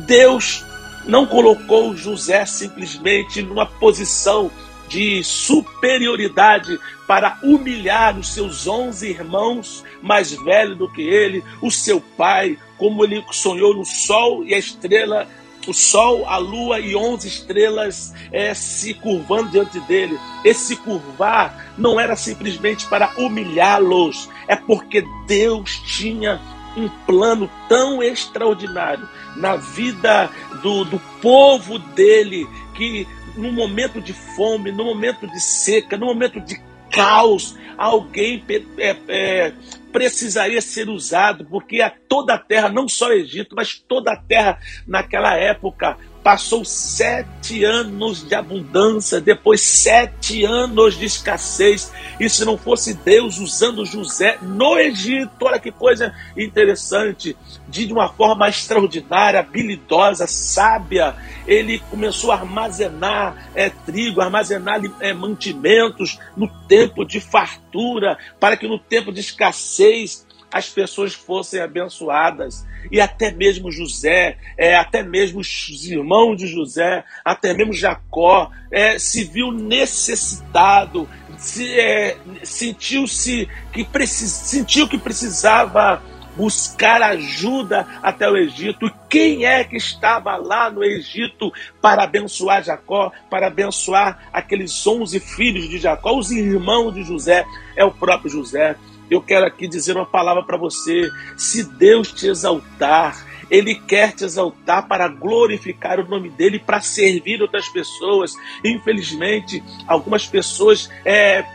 Deus 0.07 0.63
não 1.05 1.25
colocou 1.25 1.97
José 1.97 2.45
simplesmente 2.45 3.41
numa 3.41 3.65
posição 3.65 4.49
de 4.87 5.23
superioridade 5.23 6.79
para 7.07 7.37
humilhar 7.43 8.17
os 8.17 8.33
seus 8.33 8.67
onze 8.67 9.09
irmãos 9.09 9.83
mais 10.01 10.31
velhos 10.31 10.77
do 10.77 10.89
que 10.89 11.01
ele, 11.01 11.43
o 11.61 11.71
seu 11.71 11.99
pai, 11.99 12.57
como 12.77 13.03
ele 13.03 13.23
sonhou 13.31 13.75
no 13.75 13.85
sol 13.85 14.43
e 14.43 14.53
a 14.53 14.57
estrela 14.57 15.27
o 15.67 15.73
sol, 15.73 16.27
a 16.27 16.37
lua 16.37 16.79
e 16.79 16.95
onze 16.95 17.27
estrelas 17.27 18.13
é, 18.31 18.53
se 18.53 18.93
curvando 18.93 19.49
diante 19.49 19.79
dele. 19.81 20.19
Esse 20.43 20.75
curvar 20.75 21.73
não 21.77 21.99
era 21.99 22.15
simplesmente 22.15 22.85
para 22.87 23.11
humilhá-los, 23.17 24.29
é 24.47 24.55
porque 24.55 25.05
Deus 25.25 25.79
tinha 25.85 26.39
um 26.75 26.89
plano 27.05 27.49
tão 27.69 28.01
extraordinário 28.01 29.07
na 29.35 29.55
vida 29.55 30.29
do, 30.61 30.83
do 30.83 30.99
povo 31.21 31.77
dele 31.77 32.47
que 32.73 33.07
no 33.35 33.51
momento 33.51 34.01
de 34.01 34.13
fome, 34.13 34.71
no 34.71 34.83
momento 34.83 35.27
de 35.27 35.39
seca, 35.39 35.97
no 35.97 36.05
momento 36.05 36.39
de 36.39 36.61
caos, 36.91 37.55
alguém 37.77 38.43
é, 38.77 38.95
é, 39.07 39.53
precisaria 39.91 40.61
ser 40.61 40.89
usado, 40.89 41.45
porque 41.45 41.81
a 41.81 41.89
toda 41.89 42.35
a 42.35 42.39
terra, 42.39 42.69
não 42.69 42.87
só 42.87 43.07
o 43.07 43.13
Egito, 43.13 43.55
mas 43.55 43.77
toda 43.79 44.13
a 44.13 44.17
terra 44.17 44.59
naquela 44.87 45.35
época 45.35 45.97
passou 46.23 46.63
sete 46.63 47.65
anos 47.65 48.25
de 48.25 48.33
abundância, 48.33 49.19
depois 49.19 49.61
sete 49.61 50.45
anos 50.45 50.97
de 50.97 51.05
escassez. 51.05 51.91
E 52.19 52.29
se 52.29 52.45
não 52.45 52.57
fosse 52.57 52.93
Deus 52.93 53.39
usando 53.39 53.85
José 53.85 54.37
no 54.41 54.79
Egito, 54.79 55.31
olha 55.41 55.59
que 55.59 55.71
coisa 55.71 56.15
interessante, 56.37 57.35
de 57.67 57.91
uma 57.91 58.07
forma 58.07 58.47
extraordinária, 58.47 59.41
habilidosa, 59.41 60.25
sábia, 60.25 61.15
ele 61.45 61.79
começou 61.89 62.31
a 62.31 62.35
armazenar 62.35 63.49
é, 63.53 63.69
trigo, 63.69 64.21
armazenar 64.21 64.81
é, 65.01 65.13
mantimentos 65.13 66.17
no 66.37 66.47
tempo 66.67 67.03
de 67.03 67.19
fartura, 67.19 68.17
para 68.39 68.55
que 68.55 68.67
no 68.67 68.79
tempo 68.79 69.11
de 69.11 69.19
escassez 69.19 70.25
as 70.53 70.69
pessoas 70.69 71.15
fossem 71.15 71.59
abençoadas. 71.59 72.63
E 72.91 73.01
até 73.01 73.31
mesmo 73.31 73.71
José, 73.71 74.37
é, 74.55 74.75
até 74.75 75.01
mesmo 75.01 75.39
os 75.39 75.85
irmãos 75.87 76.35
de 76.35 76.45
José, 76.45 77.03
até 77.25 77.55
mesmo 77.55 77.73
Jacó, 77.73 78.51
é, 78.71 78.99
se 78.99 79.23
viu 79.23 79.51
necessitado, 79.51 81.09
se, 81.37 81.79
é, 81.79 82.17
sentiu-se 82.43 83.49
que 83.71 83.83
precis, 83.83 84.29
sentiu 84.29 84.87
que 84.87 84.97
precisava 84.99 86.03
buscar 86.35 87.01
ajuda 87.01 87.87
até 88.01 88.29
o 88.29 88.37
Egito. 88.37 88.91
Quem 89.09 89.45
é 89.45 89.63
que 89.63 89.77
estava 89.77 90.35
lá 90.35 90.69
no 90.69 90.83
Egito 90.83 91.51
para 91.81 92.03
abençoar 92.03 92.63
Jacó, 92.63 93.11
para 93.29 93.47
abençoar 93.47 94.29
aqueles 94.31 94.85
onze 94.85 95.19
filhos 95.19 95.67
de 95.67 95.79
Jacó, 95.79 96.15
os 96.17 96.31
irmãos 96.31 96.93
de 96.93 97.03
José? 97.03 97.43
É 97.75 97.83
o 97.83 97.91
próprio 97.91 98.29
José 98.29 98.75
eu 99.09 99.21
quero 99.21 99.45
aqui 99.45 99.67
dizer 99.67 99.95
uma 99.95 100.05
palavra 100.05 100.43
para 100.43 100.57
você. 100.57 101.09
Se 101.37 101.63
Deus 101.63 102.11
te 102.11 102.27
exaltar, 102.27 103.25
Ele 103.49 103.75
quer 103.75 104.13
te 104.13 104.23
exaltar 104.23 104.87
para 104.87 105.07
glorificar 105.07 105.99
o 105.99 106.07
nome 106.07 106.29
dele, 106.29 106.59
para 106.59 106.81
servir 106.81 107.41
outras 107.41 107.67
pessoas. 107.69 108.33
Infelizmente, 108.63 109.63
algumas 109.87 110.25
pessoas 110.25 110.89
é, 111.05 111.45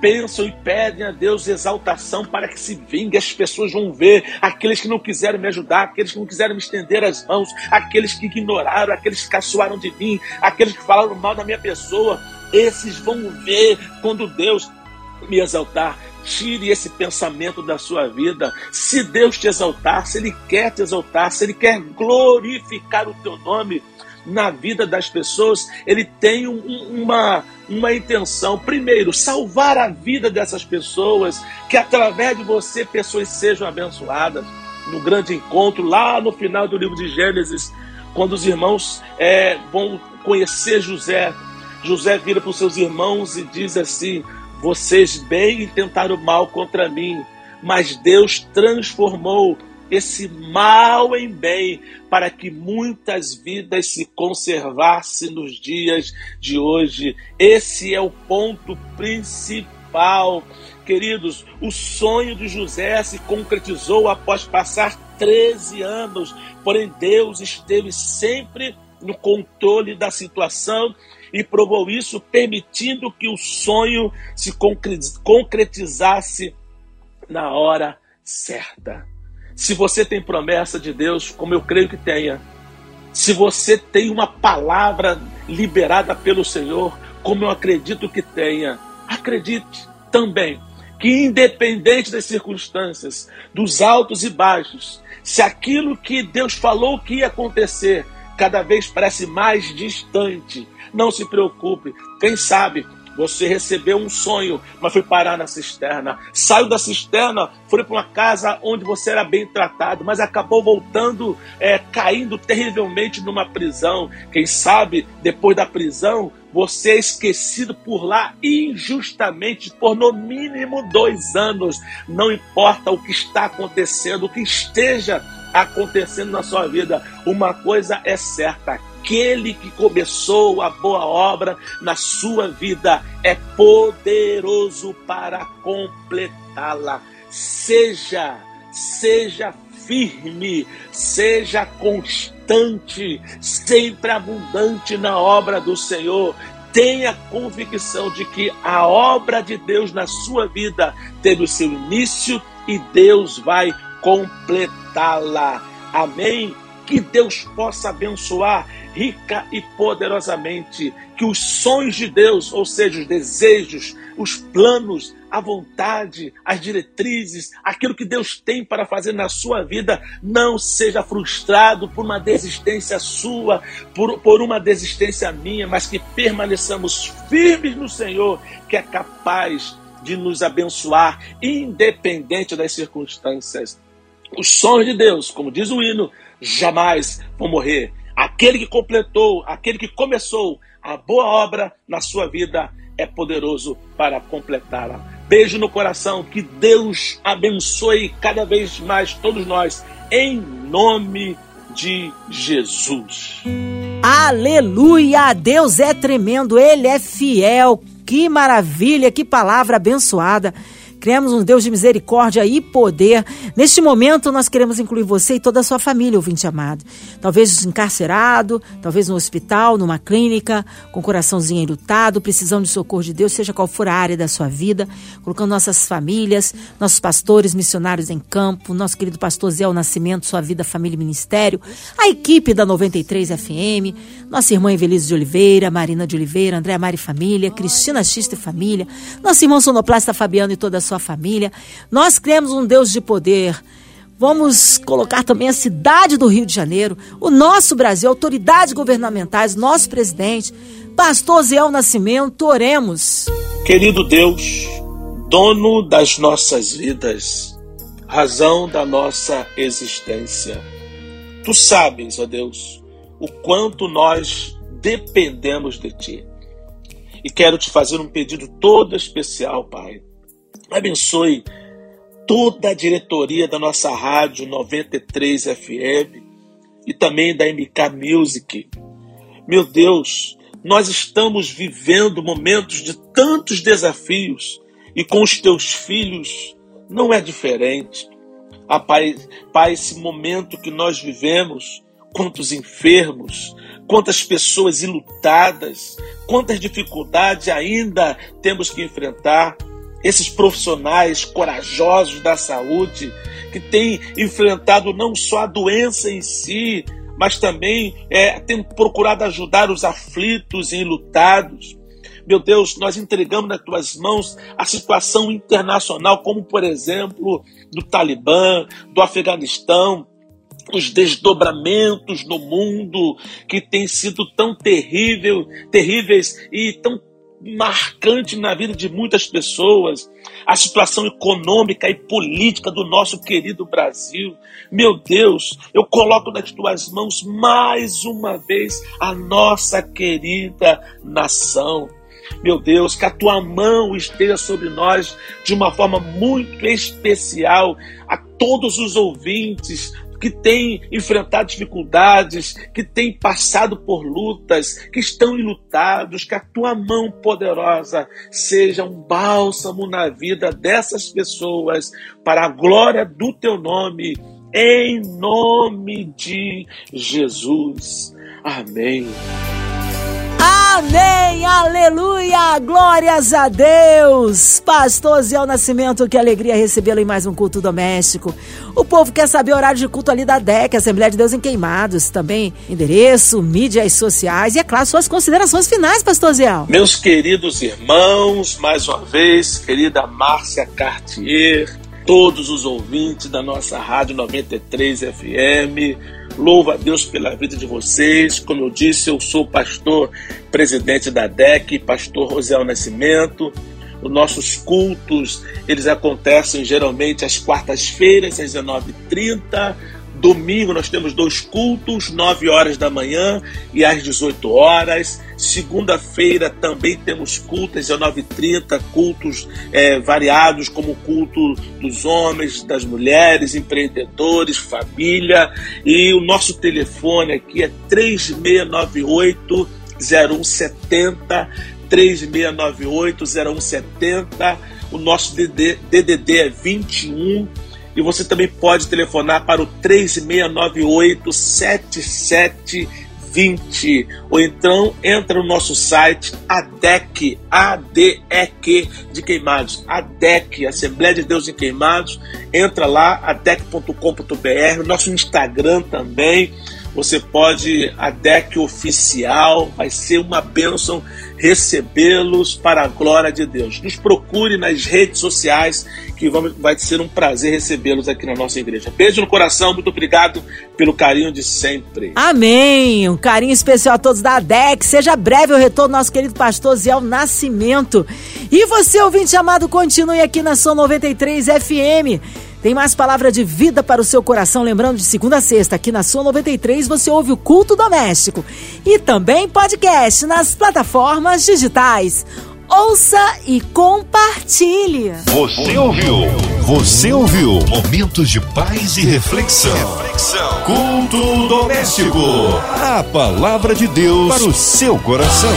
pensam 0.00 0.46
e 0.46 0.52
pedem 0.52 1.06
a 1.06 1.10
Deus 1.10 1.48
exaltação 1.48 2.24
para 2.24 2.48
que 2.48 2.58
se 2.58 2.74
vingue. 2.74 3.16
As 3.16 3.32
pessoas 3.32 3.72
vão 3.72 3.92
ver 3.92 4.24
aqueles 4.40 4.80
que 4.80 4.88
não 4.88 4.98
quiseram 4.98 5.38
me 5.38 5.48
ajudar, 5.48 5.84
aqueles 5.84 6.12
que 6.12 6.18
não 6.18 6.26
quiseram 6.26 6.54
me 6.54 6.60
estender 6.60 7.04
as 7.04 7.26
mãos, 7.26 7.48
aqueles 7.70 8.14
que 8.14 8.26
ignoraram, 8.26 8.92
aqueles 8.92 9.24
que 9.24 9.30
caçoaram 9.30 9.78
de 9.78 9.90
mim, 9.92 10.20
aqueles 10.40 10.76
que 10.76 10.82
falaram 10.82 11.14
mal 11.14 11.34
da 11.34 11.44
minha 11.44 11.58
pessoa. 11.58 12.20
Esses 12.52 12.98
vão 12.98 13.30
ver 13.44 13.78
quando 14.00 14.26
Deus 14.28 14.70
me 15.28 15.40
exaltar. 15.40 15.98
Tire 16.26 16.68
esse 16.68 16.90
pensamento 16.90 17.62
da 17.62 17.78
sua 17.78 18.08
vida. 18.08 18.52
Se 18.70 19.02
Deus 19.02 19.38
te 19.38 19.48
exaltar, 19.48 20.06
se 20.06 20.18
Ele 20.18 20.36
quer 20.48 20.70
te 20.70 20.82
exaltar, 20.82 21.30
se 21.30 21.44
Ele 21.44 21.54
quer 21.54 21.80
glorificar 21.80 23.08
o 23.08 23.14
teu 23.22 23.38
nome 23.38 23.82
na 24.26 24.50
vida 24.50 24.86
das 24.86 25.08
pessoas, 25.08 25.66
Ele 25.86 26.04
tem 26.04 26.46
um, 26.48 26.58
uma, 27.02 27.44
uma 27.68 27.94
intenção. 27.94 28.58
Primeiro, 28.58 29.12
salvar 29.12 29.78
a 29.78 29.88
vida 29.88 30.28
dessas 30.28 30.64
pessoas, 30.64 31.40
que 31.70 31.76
através 31.76 32.36
de 32.36 32.44
você 32.44 32.84
pessoas 32.84 33.28
sejam 33.28 33.66
abençoadas. 33.66 34.44
No 34.88 35.00
grande 35.00 35.34
encontro, 35.34 35.82
lá 35.82 36.20
no 36.20 36.30
final 36.32 36.68
do 36.68 36.76
livro 36.76 36.94
de 36.94 37.08
Gênesis, 37.08 37.72
quando 38.14 38.32
os 38.32 38.46
irmãos 38.46 39.02
é, 39.18 39.58
vão 39.72 40.00
conhecer 40.22 40.80
José, 40.80 41.32
José 41.82 42.18
vira 42.18 42.40
para 42.40 42.50
os 42.50 42.56
seus 42.56 42.76
irmãos 42.76 43.36
e 43.36 43.44
diz 43.44 43.76
assim: 43.76 44.24
vocês 44.60 45.18
bem 45.18 45.66
tentaram 45.68 46.16
mal 46.16 46.48
contra 46.48 46.88
mim, 46.88 47.24
mas 47.62 47.96
Deus 47.96 48.40
transformou 48.52 49.56
esse 49.90 50.28
mal 50.28 51.16
em 51.16 51.28
bem 51.28 51.80
para 52.10 52.30
que 52.30 52.50
muitas 52.50 53.34
vidas 53.34 53.88
se 53.88 54.04
conservassem 54.04 55.30
nos 55.30 55.60
dias 55.60 56.12
de 56.40 56.58
hoje. 56.58 57.16
Esse 57.38 57.94
é 57.94 58.00
o 58.00 58.10
ponto 58.10 58.76
principal. 58.96 60.42
Queridos, 60.84 61.44
o 61.60 61.70
sonho 61.70 62.34
de 62.34 62.48
José 62.48 63.02
se 63.02 63.18
concretizou 63.20 64.08
após 64.08 64.44
passar 64.44 64.96
13 65.18 65.82
anos, 65.82 66.34
porém 66.62 66.92
Deus 66.98 67.40
esteve 67.40 67.92
sempre 67.92 68.76
no 69.00 69.14
controle 69.14 69.94
da 69.94 70.10
situação 70.10 70.94
e 71.32 71.42
provou 71.42 71.88
isso 71.90 72.20
permitindo 72.20 73.10
que 73.10 73.28
o 73.28 73.36
sonho 73.36 74.12
se 74.34 74.52
concretizasse 75.22 76.54
na 77.28 77.50
hora 77.50 77.98
certa. 78.24 79.06
Se 79.54 79.74
você 79.74 80.04
tem 80.04 80.22
promessa 80.22 80.78
de 80.78 80.92
Deus, 80.92 81.30
como 81.30 81.54
eu 81.54 81.60
creio 81.62 81.88
que 81.88 81.96
tenha, 81.96 82.40
se 83.12 83.32
você 83.32 83.78
tem 83.78 84.10
uma 84.10 84.26
palavra 84.26 85.18
liberada 85.48 86.14
pelo 86.14 86.44
Senhor, 86.44 86.96
como 87.22 87.44
eu 87.44 87.50
acredito 87.50 88.08
que 88.08 88.20
tenha, 88.20 88.78
acredite 89.08 89.88
também 90.10 90.60
que, 91.00 91.26
independente 91.26 92.10
das 92.10 92.24
circunstâncias, 92.24 93.30
dos 93.52 93.80
altos 93.82 94.24
e 94.24 94.30
baixos, 94.30 95.02
se 95.22 95.42
aquilo 95.42 95.96
que 95.96 96.22
Deus 96.22 96.54
falou 96.54 96.98
que 96.98 97.16
ia 97.16 97.26
acontecer 97.26 98.06
cada 98.36 98.62
vez 98.62 98.86
parece 98.86 99.26
mais 99.26 99.74
distante, 99.74 100.68
não 100.92 101.10
se 101.10 101.28
preocupe. 101.28 101.94
Quem 102.20 102.36
sabe 102.36 102.86
você 103.16 103.48
recebeu 103.48 103.96
um 103.96 104.08
sonho, 104.08 104.60
mas 104.80 104.92
foi 104.92 105.02
parar 105.02 105.38
na 105.38 105.46
cisterna. 105.46 106.18
Saiu 106.32 106.68
da 106.68 106.78
cisterna, 106.78 107.50
foi 107.68 107.82
para 107.82 107.94
uma 107.94 108.04
casa 108.04 108.58
onde 108.62 108.84
você 108.84 109.10
era 109.10 109.24
bem 109.24 109.46
tratado, 109.46 110.04
mas 110.04 110.20
acabou 110.20 110.62
voltando, 110.62 111.36
é, 111.58 111.78
caindo 111.78 112.38
terrivelmente 112.38 113.20
numa 113.20 113.48
prisão. 113.48 114.10
Quem 114.32 114.46
sabe, 114.46 115.06
depois 115.22 115.56
da 115.56 115.66
prisão, 115.66 116.32
você 116.52 116.92
é 116.92 116.98
esquecido 116.98 117.74
por 117.74 118.04
lá 118.04 118.34
injustamente 118.42 119.70
por 119.70 119.94
no 119.94 120.12
mínimo 120.12 120.88
dois 120.90 121.34
anos. 121.36 121.78
Não 122.08 122.32
importa 122.32 122.90
o 122.90 123.02
que 123.02 123.12
está 123.12 123.46
acontecendo, 123.46 124.24
o 124.24 124.28
que 124.28 124.40
esteja 124.40 125.22
acontecendo 125.52 126.30
na 126.30 126.42
sua 126.42 126.66
vida, 126.66 127.02
uma 127.24 127.54
coisa 127.54 128.00
é 128.04 128.16
certa 128.16 128.78
aquele 129.06 129.54
que 129.54 129.70
começou 129.70 130.60
a 130.60 130.68
boa 130.68 131.06
obra 131.06 131.56
na 131.80 131.94
sua 131.94 132.48
vida 132.48 133.04
é 133.22 133.36
poderoso 133.56 134.92
para 135.06 135.44
completá-la. 135.62 137.00
Seja, 137.30 138.36
seja 138.72 139.54
firme, 139.86 140.66
seja 140.90 141.64
constante, 141.64 143.22
sempre 143.40 144.10
abundante 144.10 144.98
na 144.98 145.16
obra 145.16 145.60
do 145.60 145.76
Senhor. 145.76 146.34
Tenha 146.72 147.14
convicção 147.30 148.10
de 148.10 148.24
que 148.24 148.52
a 148.64 148.88
obra 148.88 149.40
de 149.40 149.56
Deus 149.56 149.92
na 149.92 150.08
sua 150.08 150.48
vida 150.48 150.92
teve 151.22 151.44
o 151.44 151.48
seu 151.48 151.68
início 151.68 152.42
e 152.66 152.76
Deus 152.92 153.38
vai 153.38 153.72
completá-la. 154.02 155.62
Amém? 155.92 156.56
Que 156.84 157.00
Deus 157.00 157.48
possa 157.56 157.90
abençoar 157.90 158.66
rica 158.96 159.46
e 159.52 159.60
poderosamente. 159.60 160.92
Que 161.16 161.24
os 161.24 161.38
sonhos 161.38 161.94
de 161.94 162.08
Deus, 162.08 162.52
ou 162.52 162.64
seja, 162.64 163.00
os 163.00 163.06
desejos, 163.06 163.94
os 164.16 164.36
planos, 164.36 165.14
a 165.30 165.40
vontade, 165.40 166.32
as 166.44 166.60
diretrizes, 166.60 167.50
aquilo 167.62 167.94
que 167.94 168.04
Deus 168.04 168.40
tem 168.40 168.64
para 168.64 168.86
fazer 168.86 169.12
na 169.12 169.28
sua 169.28 169.62
vida, 169.62 170.02
não 170.22 170.58
seja 170.58 171.02
frustrado 171.02 171.88
por 171.88 172.04
uma 172.04 172.18
desistência 172.18 172.98
sua, 172.98 173.62
por, 173.94 174.18
por 174.20 174.40
uma 174.40 174.58
desistência 174.58 175.30
minha, 175.30 175.66
mas 175.66 175.86
que 175.86 175.98
permaneçamos 175.98 177.12
firmes 177.28 177.76
no 177.76 177.88
Senhor, 177.88 178.40
que 178.68 178.76
é 178.76 178.82
capaz 178.82 179.76
de 180.02 180.16
nos 180.16 180.42
abençoar, 180.42 181.18
independente 181.42 182.56
das 182.56 182.72
circunstâncias. 182.72 183.78
Os 184.36 184.58
sonhos 184.58 184.86
de 184.86 184.96
Deus, 184.96 185.30
como 185.30 185.50
diz 185.50 185.70
o 185.70 185.82
hino, 185.82 186.10
jamais 186.40 187.20
vão 187.38 187.48
morrer. 187.48 187.92
Aquele 188.16 188.58
que 188.58 188.66
completou, 188.66 189.44
aquele 189.46 189.78
que 189.78 189.88
começou 189.88 190.58
a 190.82 190.96
boa 190.96 191.24
obra 191.24 191.72
na 191.86 192.00
sua 192.00 192.26
vida 192.26 192.72
é 192.96 193.04
poderoso 193.06 193.76
para 193.96 194.20
completá-la. 194.20 194.98
Beijo 195.28 195.58
no 195.58 195.68
coração, 195.68 196.24
que 196.24 196.40
Deus 196.40 197.20
abençoe 197.22 198.14
cada 198.20 198.46
vez 198.46 198.80
mais 198.80 199.12
todos 199.12 199.46
nós, 199.46 199.84
em 200.10 200.36
nome 200.38 201.36
de 201.74 202.10
Jesus. 202.30 203.42
Aleluia! 204.02 205.32
Deus 205.34 205.78
é 205.78 205.92
tremendo, 205.92 206.58
Ele 206.58 206.86
é 206.86 206.98
fiel. 206.98 207.82
Que 208.06 208.28
maravilha, 208.28 209.10
que 209.10 209.24
palavra 209.24 209.76
abençoada. 209.76 210.54
Cremos 211.06 211.32
um 211.32 211.44
Deus 211.44 211.62
de 211.62 211.70
misericórdia 211.70 212.44
e 212.44 212.60
poder. 212.60 213.24
Neste 213.56 213.80
momento, 213.80 214.32
nós 214.32 214.48
queremos 214.48 214.80
incluir 214.80 215.04
você 215.04 215.34
e 215.34 215.40
toda 215.40 215.60
a 215.60 215.62
sua 215.62 215.78
família, 215.78 216.18
ouvinte 216.18 216.48
amado. 216.48 216.84
Talvez 217.20 217.64
encarcerado, 217.64 218.60
talvez 218.82 219.08
no 219.08 219.14
hospital, 219.14 219.78
numa 219.78 220.00
clínica, 220.00 220.66
com 220.90 220.98
o 220.98 221.02
coraçãozinho 221.04 221.62
enlutado, 221.62 222.20
precisando 222.20 222.64
de 222.64 222.70
socorro 222.70 223.04
de 223.04 223.12
Deus, 223.12 223.32
seja 223.32 223.52
qual 223.52 223.68
for 223.68 223.86
a 223.86 223.94
área 223.94 224.16
da 224.16 224.26
sua 224.26 224.48
vida, 224.48 224.88
colocando 225.22 225.50
nossas 225.50 225.86
famílias, 225.86 226.52
nossos 226.80 226.98
pastores, 226.98 227.54
missionários 227.54 228.10
em 228.10 228.18
campo, 228.18 228.74
nosso 228.74 228.98
querido 228.98 229.16
pastor 229.16 229.52
Zé 229.52 229.72
Nascimento, 229.72 230.26
sua 230.26 230.40
vida, 230.40 230.64
família 230.64 230.96
e 230.96 230.98
ministério, 230.98 231.60
a 231.96 232.08
equipe 232.08 232.52
da 232.52 232.66
93 232.66 233.28
FM, 233.28 233.94
nossa 234.28 234.52
irmã 234.52 234.72
Evelise 234.72 235.06
de 235.06 235.14
Oliveira, 235.14 235.70
Marina 235.70 236.04
de 236.04 236.16
Oliveira, 236.16 236.58
André 236.58 236.76
Mari 236.76 236.96
Família, 236.96 237.48
Cristina 237.48 238.02
Xista 238.02 238.34
e 238.34 238.38
Família, 238.38 238.88
nosso 239.22 239.44
irmão 239.44 239.60
sonoplasta 239.60 240.12
Fabiano 240.12 240.52
e 240.52 240.56
toda 240.56 240.78
a 240.78 240.80
sua 240.80 240.95
família. 240.98 241.52
Nós 241.90 242.18
cremos 242.18 242.52
um 242.52 242.66
Deus 242.66 242.90
de 242.90 243.00
poder. 243.00 243.62
Vamos 244.18 244.78
colocar 244.78 245.22
também 245.22 245.48
a 245.48 245.52
cidade 245.52 246.16
do 246.16 246.26
Rio 246.26 246.46
de 246.46 246.54
Janeiro, 246.54 246.96
o 247.20 247.30
nosso 247.30 247.76
Brasil, 247.76 248.08
autoridades 248.08 248.72
governamentais, 248.72 249.54
nosso 249.54 249.90
presidente, 249.90 250.54
pastor 250.96 251.42
Zé 251.42 251.56
Nascimento, 251.68 252.46
oremos. 252.46 253.26
Querido 253.66 254.02
Deus, 254.04 254.66
dono 255.28 255.82
das 255.82 256.16
nossas 256.16 256.72
vidas, 256.72 257.58
razão 258.06 258.66
da 258.66 258.86
nossa 258.86 259.46
existência. 259.56 260.62
Tu 261.44 261.52
sabes, 261.52 262.18
ó 262.18 262.24
Deus, 262.24 262.82
o 263.20 263.28
quanto 263.28 263.86
nós 263.86 264.56
dependemos 264.80 265.78
de 265.78 265.90
Ti. 265.90 266.26
E 267.24 267.30
quero 267.30 267.58
te 267.58 267.70
fazer 267.70 268.00
um 268.00 268.08
pedido 268.08 268.48
todo 268.60 268.94
especial, 268.94 269.64
Pai. 269.64 270.00
Abençoe 270.70 271.44
toda 272.26 272.70
a 272.70 272.74
diretoria 272.74 273.46
da 273.46 273.58
nossa 273.58 273.94
rádio 273.94 274.46
93 274.48 275.44
FM 275.44 276.22
e 276.86 276.92
também 276.92 277.36
da 277.36 277.44
MK 277.46 277.94
Music. 277.94 278.68
Meu 279.46 279.64
Deus, 279.64 280.36
nós 280.64 280.88
estamos 280.88 281.48
vivendo 281.48 282.22
momentos 282.22 282.82
de 282.82 282.98
tantos 283.12 283.60
desafios 283.60 284.60
e 284.94 285.04
com 285.04 285.22
os 285.22 285.40
teus 285.40 285.72
filhos 285.72 286.56
não 286.90 287.12
é 287.12 287.20
diferente. 287.20 288.08
Ah, 288.68 288.80
pai, 288.80 289.14
pai, 289.52 289.74
esse 289.74 289.96
momento 290.00 290.60
que 290.60 290.72
nós 290.72 291.00
vivemos, 291.00 291.84
quantos 292.12 292.50
enfermos, 292.50 293.54
quantas 293.86 294.24
pessoas 294.24 294.82
ilutadas, 294.82 295.96
quantas 296.26 296.58
dificuldades 296.58 297.46
ainda 297.46 298.18
temos 298.42 298.68
que 298.68 298.82
enfrentar 298.82 299.56
esses 300.02 300.28
profissionais 300.28 301.24
corajosos 301.24 302.20
da 302.20 302.36
saúde 302.36 303.12
que 303.52 303.60
têm 303.60 304.00
enfrentado 304.16 304.92
não 304.92 305.14
só 305.14 305.38
a 305.38 305.46
doença 305.46 306.10
em 306.10 306.20
si, 306.20 306.84
mas 307.18 307.38
também 307.38 307.94
é, 308.10 308.38
têm 308.40 308.62
procurado 308.62 309.24
ajudar 309.24 309.70
os 309.70 309.84
aflitos 309.84 310.72
e 310.72 310.78
enlutados. 310.78 311.76
Meu 312.26 312.40
Deus, 312.40 312.76
nós 312.76 312.96
entregamos 312.96 313.48
nas 313.48 313.62
tuas 313.62 313.96
mãos 313.96 314.36
a 314.58 314.64
situação 314.64 315.30
internacional, 315.30 316.22
como 316.22 316.44
por 316.44 316.64
exemplo 316.64 317.44
do 317.72 317.82
Talibã, 317.82 318.66
do 318.92 319.00
Afeganistão, 319.00 320.06
os 320.72 320.90
desdobramentos 320.90 322.26
no 322.26 322.38
mundo 322.38 323.16
que 323.48 323.60
têm 323.60 323.86
sido 323.86 324.28
tão 324.34 324.54
terrível, 324.56 325.46
terríveis 325.70 326.36
e 326.52 326.72
tão 326.82 327.00
marcante 327.40 328.36
na 328.36 328.54
vida 328.54 328.74
de 328.74 328.88
muitas 328.88 329.26
pessoas, 329.26 330.10
a 330.46 330.56
situação 330.56 331.06
econômica 331.06 331.88
e 331.88 331.94
política 331.94 332.70
do 332.70 332.84
nosso 332.84 333.20
querido 333.20 333.64
Brasil. 333.64 334.36
Meu 334.70 334.98
Deus, 334.98 335.58
eu 335.72 335.84
coloco 335.84 336.30
nas 336.30 336.50
tuas 336.52 336.90
mãos 336.90 337.22
mais 337.22 338.04
uma 338.04 338.36
vez 338.36 338.80
a 339.00 339.14
nossa 339.14 339.82
querida 339.82 340.80
nação. 341.04 341.88
Meu 342.42 342.58
Deus, 342.60 342.96
que 342.96 343.04
a 343.04 343.10
tua 343.10 343.40
mão 343.40 343.94
esteja 343.94 344.36
sobre 344.36 344.68
nós 344.68 345.16
de 345.44 345.54
uma 345.54 345.72
forma 345.72 346.00
muito 346.00 346.66
especial, 346.66 347.76
a 348.08 348.16
todos 348.16 348.78
os 348.78 348.96
ouvintes 348.96 349.92
que 350.26 350.30
têm 350.30 350.80
enfrentado 350.90 351.48
dificuldades, 351.48 352.52
que 352.74 352.82
têm 352.82 353.16
passado 353.16 353.76
por 353.76 354.04
lutas, 354.04 354.76
que 354.92 354.98
estão 354.98 355.38
enlutados, 355.38 356.24
que 356.24 356.34
a 356.34 356.40
tua 356.40 356.74
mão 356.74 357.12
poderosa 357.22 358.08
seja 358.30 358.84
um 358.84 359.02
bálsamo 359.02 359.86
na 359.86 360.08
vida 360.08 360.50
dessas 360.50 361.10
pessoas, 361.10 361.92
para 362.24 362.44
a 362.44 362.48
glória 362.48 363.04
do 363.04 363.32
teu 363.32 363.56
nome, 363.56 364.16
em 364.52 365.00
nome 365.00 366.12
de 366.16 366.66
Jesus. 366.92 368.14
Amém. 368.42 369.06
Amém, 370.38 371.44
aleluia, 371.44 372.58
glórias 372.58 373.32
a 373.32 373.48
Deus. 373.48 374.60
Pastor 374.60 375.22
Zé 375.22 375.44
Nascimento, 375.46 376.08
que 376.08 376.18
alegria 376.18 376.54
recebê-lo 376.54 377.00
em 377.00 377.04
mais 377.04 377.26
um 377.26 377.34
culto 377.34 377.60
doméstico. 377.60 378.34
O 378.74 378.84
povo 378.84 379.12
quer 379.12 379.26
saber 379.26 379.52
o 379.52 379.56
horário 379.56 379.78
de 379.78 379.88
culto 379.88 380.10
ali 380.10 380.24
da 380.24 380.38
DEC, 380.38 380.76
Assembleia 380.76 381.10
de 381.10 381.16
Deus 381.16 381.32
em 381.32 381.40
Queimados, 381.40 382.10
também 382.10 382.52
endereço, 382.68 383.42
mídias 383.42 383.94
sociais 383.94 384.54
e, 384.54 384.58
é 384.58 384.64
claro, 384.64 384.84
suas 384.84 385.08
considerações 385.08 385.66
finais, 385.66 386.02
Pastor 386.02 386.34
Zé. 386.34 386.46
Meus 386.68 386.94
queridos 386.96 387.62
irmãos, 387.62 388.58
mais 388.58 388.86
uma 388.86 389.04
vez, 389.04 389.58
querida 389.58 390.06
Márcia 390.06 390.66
Cartier, 390.66 391.78
todos 392.06 392.48
os 392.48 392.64
ouvintes 392.64 393.28
da 393.28 393.42
nossa 393.42 393.78
Rádio 393.78 394.14
93 394.14 395.00
FM, 395.00 395.98
Louvo 396.38 396.70
a 396.70 396.76
Deus 396.76 397.04
pela 397.04 397.34
vida 397.34 397.56
de 397.56 397.66
vocês. 397.66 398.38
Como 398.38 398.64
eu 398.64 398.70
disse, 398.70 399.10
eu 399.10 399.18
sou 399.18 399.46
pastor 399.46 400.10
presidente 400.50 401.10
da 401.10 401.26
DEC, 401.26 401.78
pastor 401.78 402.30
Rosel 402.30 402.64
Nascimento. 402.64 403.52
Os 404.02 404.10
nossos 404.10 404.56
cultos, 404.56 405.42
eles 405.66 405.86
acontecem 405.86 406.64
geralmente 406.64 407.24
às 407.24 407.38
quartas-feiras, 407.38 408.38
às 408.38 408.54
19h30, 408.54 409.74
Domingo 410.26 410.74
nós 410.74 410.88
temos 410.88 411.12
dois 411.14 411.40
cultos, 411.40 412.10
9 412.10 412.48
horas 412.48 412.76
da 412.76 412.90
manhã 412.90 413.40
e 413.72 413.84
às 413.84 414.02
18 414.02 414.50
horas. 414.50 415.22
Segunda-feira 415.38 416.50
também 416.50 416.96
temos 416.96 417.38
cultos, 417.38 417.88
às 417.88 418.00
9h30, 418.00 418.82
cultos 418.92 419.48
é, 419.72 420.00
variados, 420.00 420.68
como 420.68 420.90
o 420.90 420.96
culto 420.96 421.54
dos 421.80 422.04
homens, 422.04 422.64
das 422.64 422.84
mulheres, 422.84 423.54
empreendedores, 423.54 424.56
família. 424.56 425.48
E 425.84 426.12
o 426.12 426.20
nosso 426.20 426.54
telefone 426.54 427.34
aqui 427.34 427.62
é 427.62 427.70
3698 427.88 429.68
0170 430.00 431.48
3698 431.88 433.24
0170. 433.24 434.58
O 434.90 434.98
nosso 434.98 435.36
DDD, 435.36 436.38
é 436.38 436.48
21 436.48 437.46
e 437.96 438.02
você 438.02 438.24
também 438.24 438.46
pode 438.46 438.86
telefonar 438.86 439.44
para 439.46 439.62
o 439.62 439.66
3698 439.66 441.32
7720 441.32 443.06
ou 444.30 444.40
então 444.40 444.94
entra 445.02 445.40
no 445.40 445.46
nosso 445.46 445.74
site 445.74 446.32
ADEC, 446.48 447.38
ADEQ 447.50 448.88
de 449.12 449.22
Queimados, 449.22 449.84
ADEC, 449.86 450.66
Assembleia 450.66 451.14
de 451.14 451.22
Deus 451.22 451.48
em 451.48 451.52
Queimados. 451.52 452.20
Entra 452.52 452.86
lá, 452.86 453.20
adec.com.br, 453.22 454.86
nosso 454.86 455.10
Instagram 455.10 455.82
também 455.82 456.54
você 456.96 457.20
pode, 457.20 457.92
a 457.98 458.08
deck 458.08 458.58
oficial, 458.58 459.70
vai 459.76 459.90
ser 459.90 460.16
uma 460.16 460.40
bênção 460.40 461.02
recebê-los 461.36 462.54
para 462.54 462.84
a 462.84 462.88
glória 462.88 463.30
de 463.30 463.44
Deus. 463.44 463.82
Nos 463.82 463.96
procure 463.96 464.56
nas 464.56 464.86
redes 464.86 465.20
sociais, 465.20 465.86
que 466.16 466.30
vai 466.30 466.78
ser 466.78 466.98
um 467.02 467.06
prazer 467.06 467.52
recebê-los 467.52 468.08
aqui 468.08 468.24
na 468.24 468.32
nossa 468.32 468.58
igreja. 468.58 468.90
Beijo 468.96 469.20
no 469.20 469.26
coração, 469.26 469.74
muito 469.74 469.90
obrigado 469.90 470.42
pelo 470.74 470.94
carinho 470.94 471.30
de 471.30 471.42
sempre. 471.42 472.12
Amém! 472.14 473.06
Um 473.10 473.16
carinho 473.18 473.52
especial 473.52 473.96
a 473.96 473.98
todos 473.98 474.22
da 474.22 474.36
ADEC. 474.36 474.82
Seja 474.82 475.14
breve 475.14 475.52
o 475.52 475.58
retorno 475.58 475.90
do 475.90 475.98
nosso 475.98 476.10
querido 476.10 476.32
pastor 476.32 476.76
Zé 476.76 476.98
Nascimento. 476.98 478.06
E 478.50 478.64
você, 478.64 479.02
ouvinte 479.02 479.36
amado, 479.36 479.68
continue 479.68 480.22
aqui 480.22 480.40
na 480.40 480.56
São 480.56 480.74
93 480.74 481.44
FM. 481.44 482.22
Tem 482.66 482.74
mais 482.74 482.96
palavra 482.96 483.30
de 483.30 483.44
vida 483.44 483.80
para 483.80 484.00
o 484.00 484.04
seu 484.04 484.20
coração, 484.20 484.64
lembrando 484.64 484.96
de 484.96 485.04
segunda 485.04 485.36
a 485.36 485.40
sexta, 485.40 485.76
aqui 485.76 485.92
na 485.92 486.02
sua 486.02 486.24
93 486.24 486.88
você 486.88 487.08
ouve 487.08 487.30
o 487.30 487.36
Culto 487.36 487.76
Doméstico 487.76 488.44
e 488.84 488.98
também 488.98 489.48
podcast 489.48 490.26
nas 490.26 490.52
plataformas 490.52 491.46
digitais. 491.46 492.26
Ouça 492.68 493.36
e 493.46 493.60
compartilhe. 493.60 495.12
Você 495.26 495.78
ouviu? 495.78 496.22
Você 496.62 497.12
ouviu? 497.12 497.60
Momentos 497.68 498.28
de 498.28 498.40
paz 498.40 498.96
e 498.96 499.02
reflexão. 499.02 499.72
reflexão. 499.98 500.62
Culto 500.62 501.46
doméstico. 501.46 502.18
A 502.82 503.04
palavra 503.04 503.76
de 503.76 503.86
Deus 503.86 504.34
para 504.34 504.44
o 504.44 504.52
seu 504.52 504.98
coração. 504.98 505.56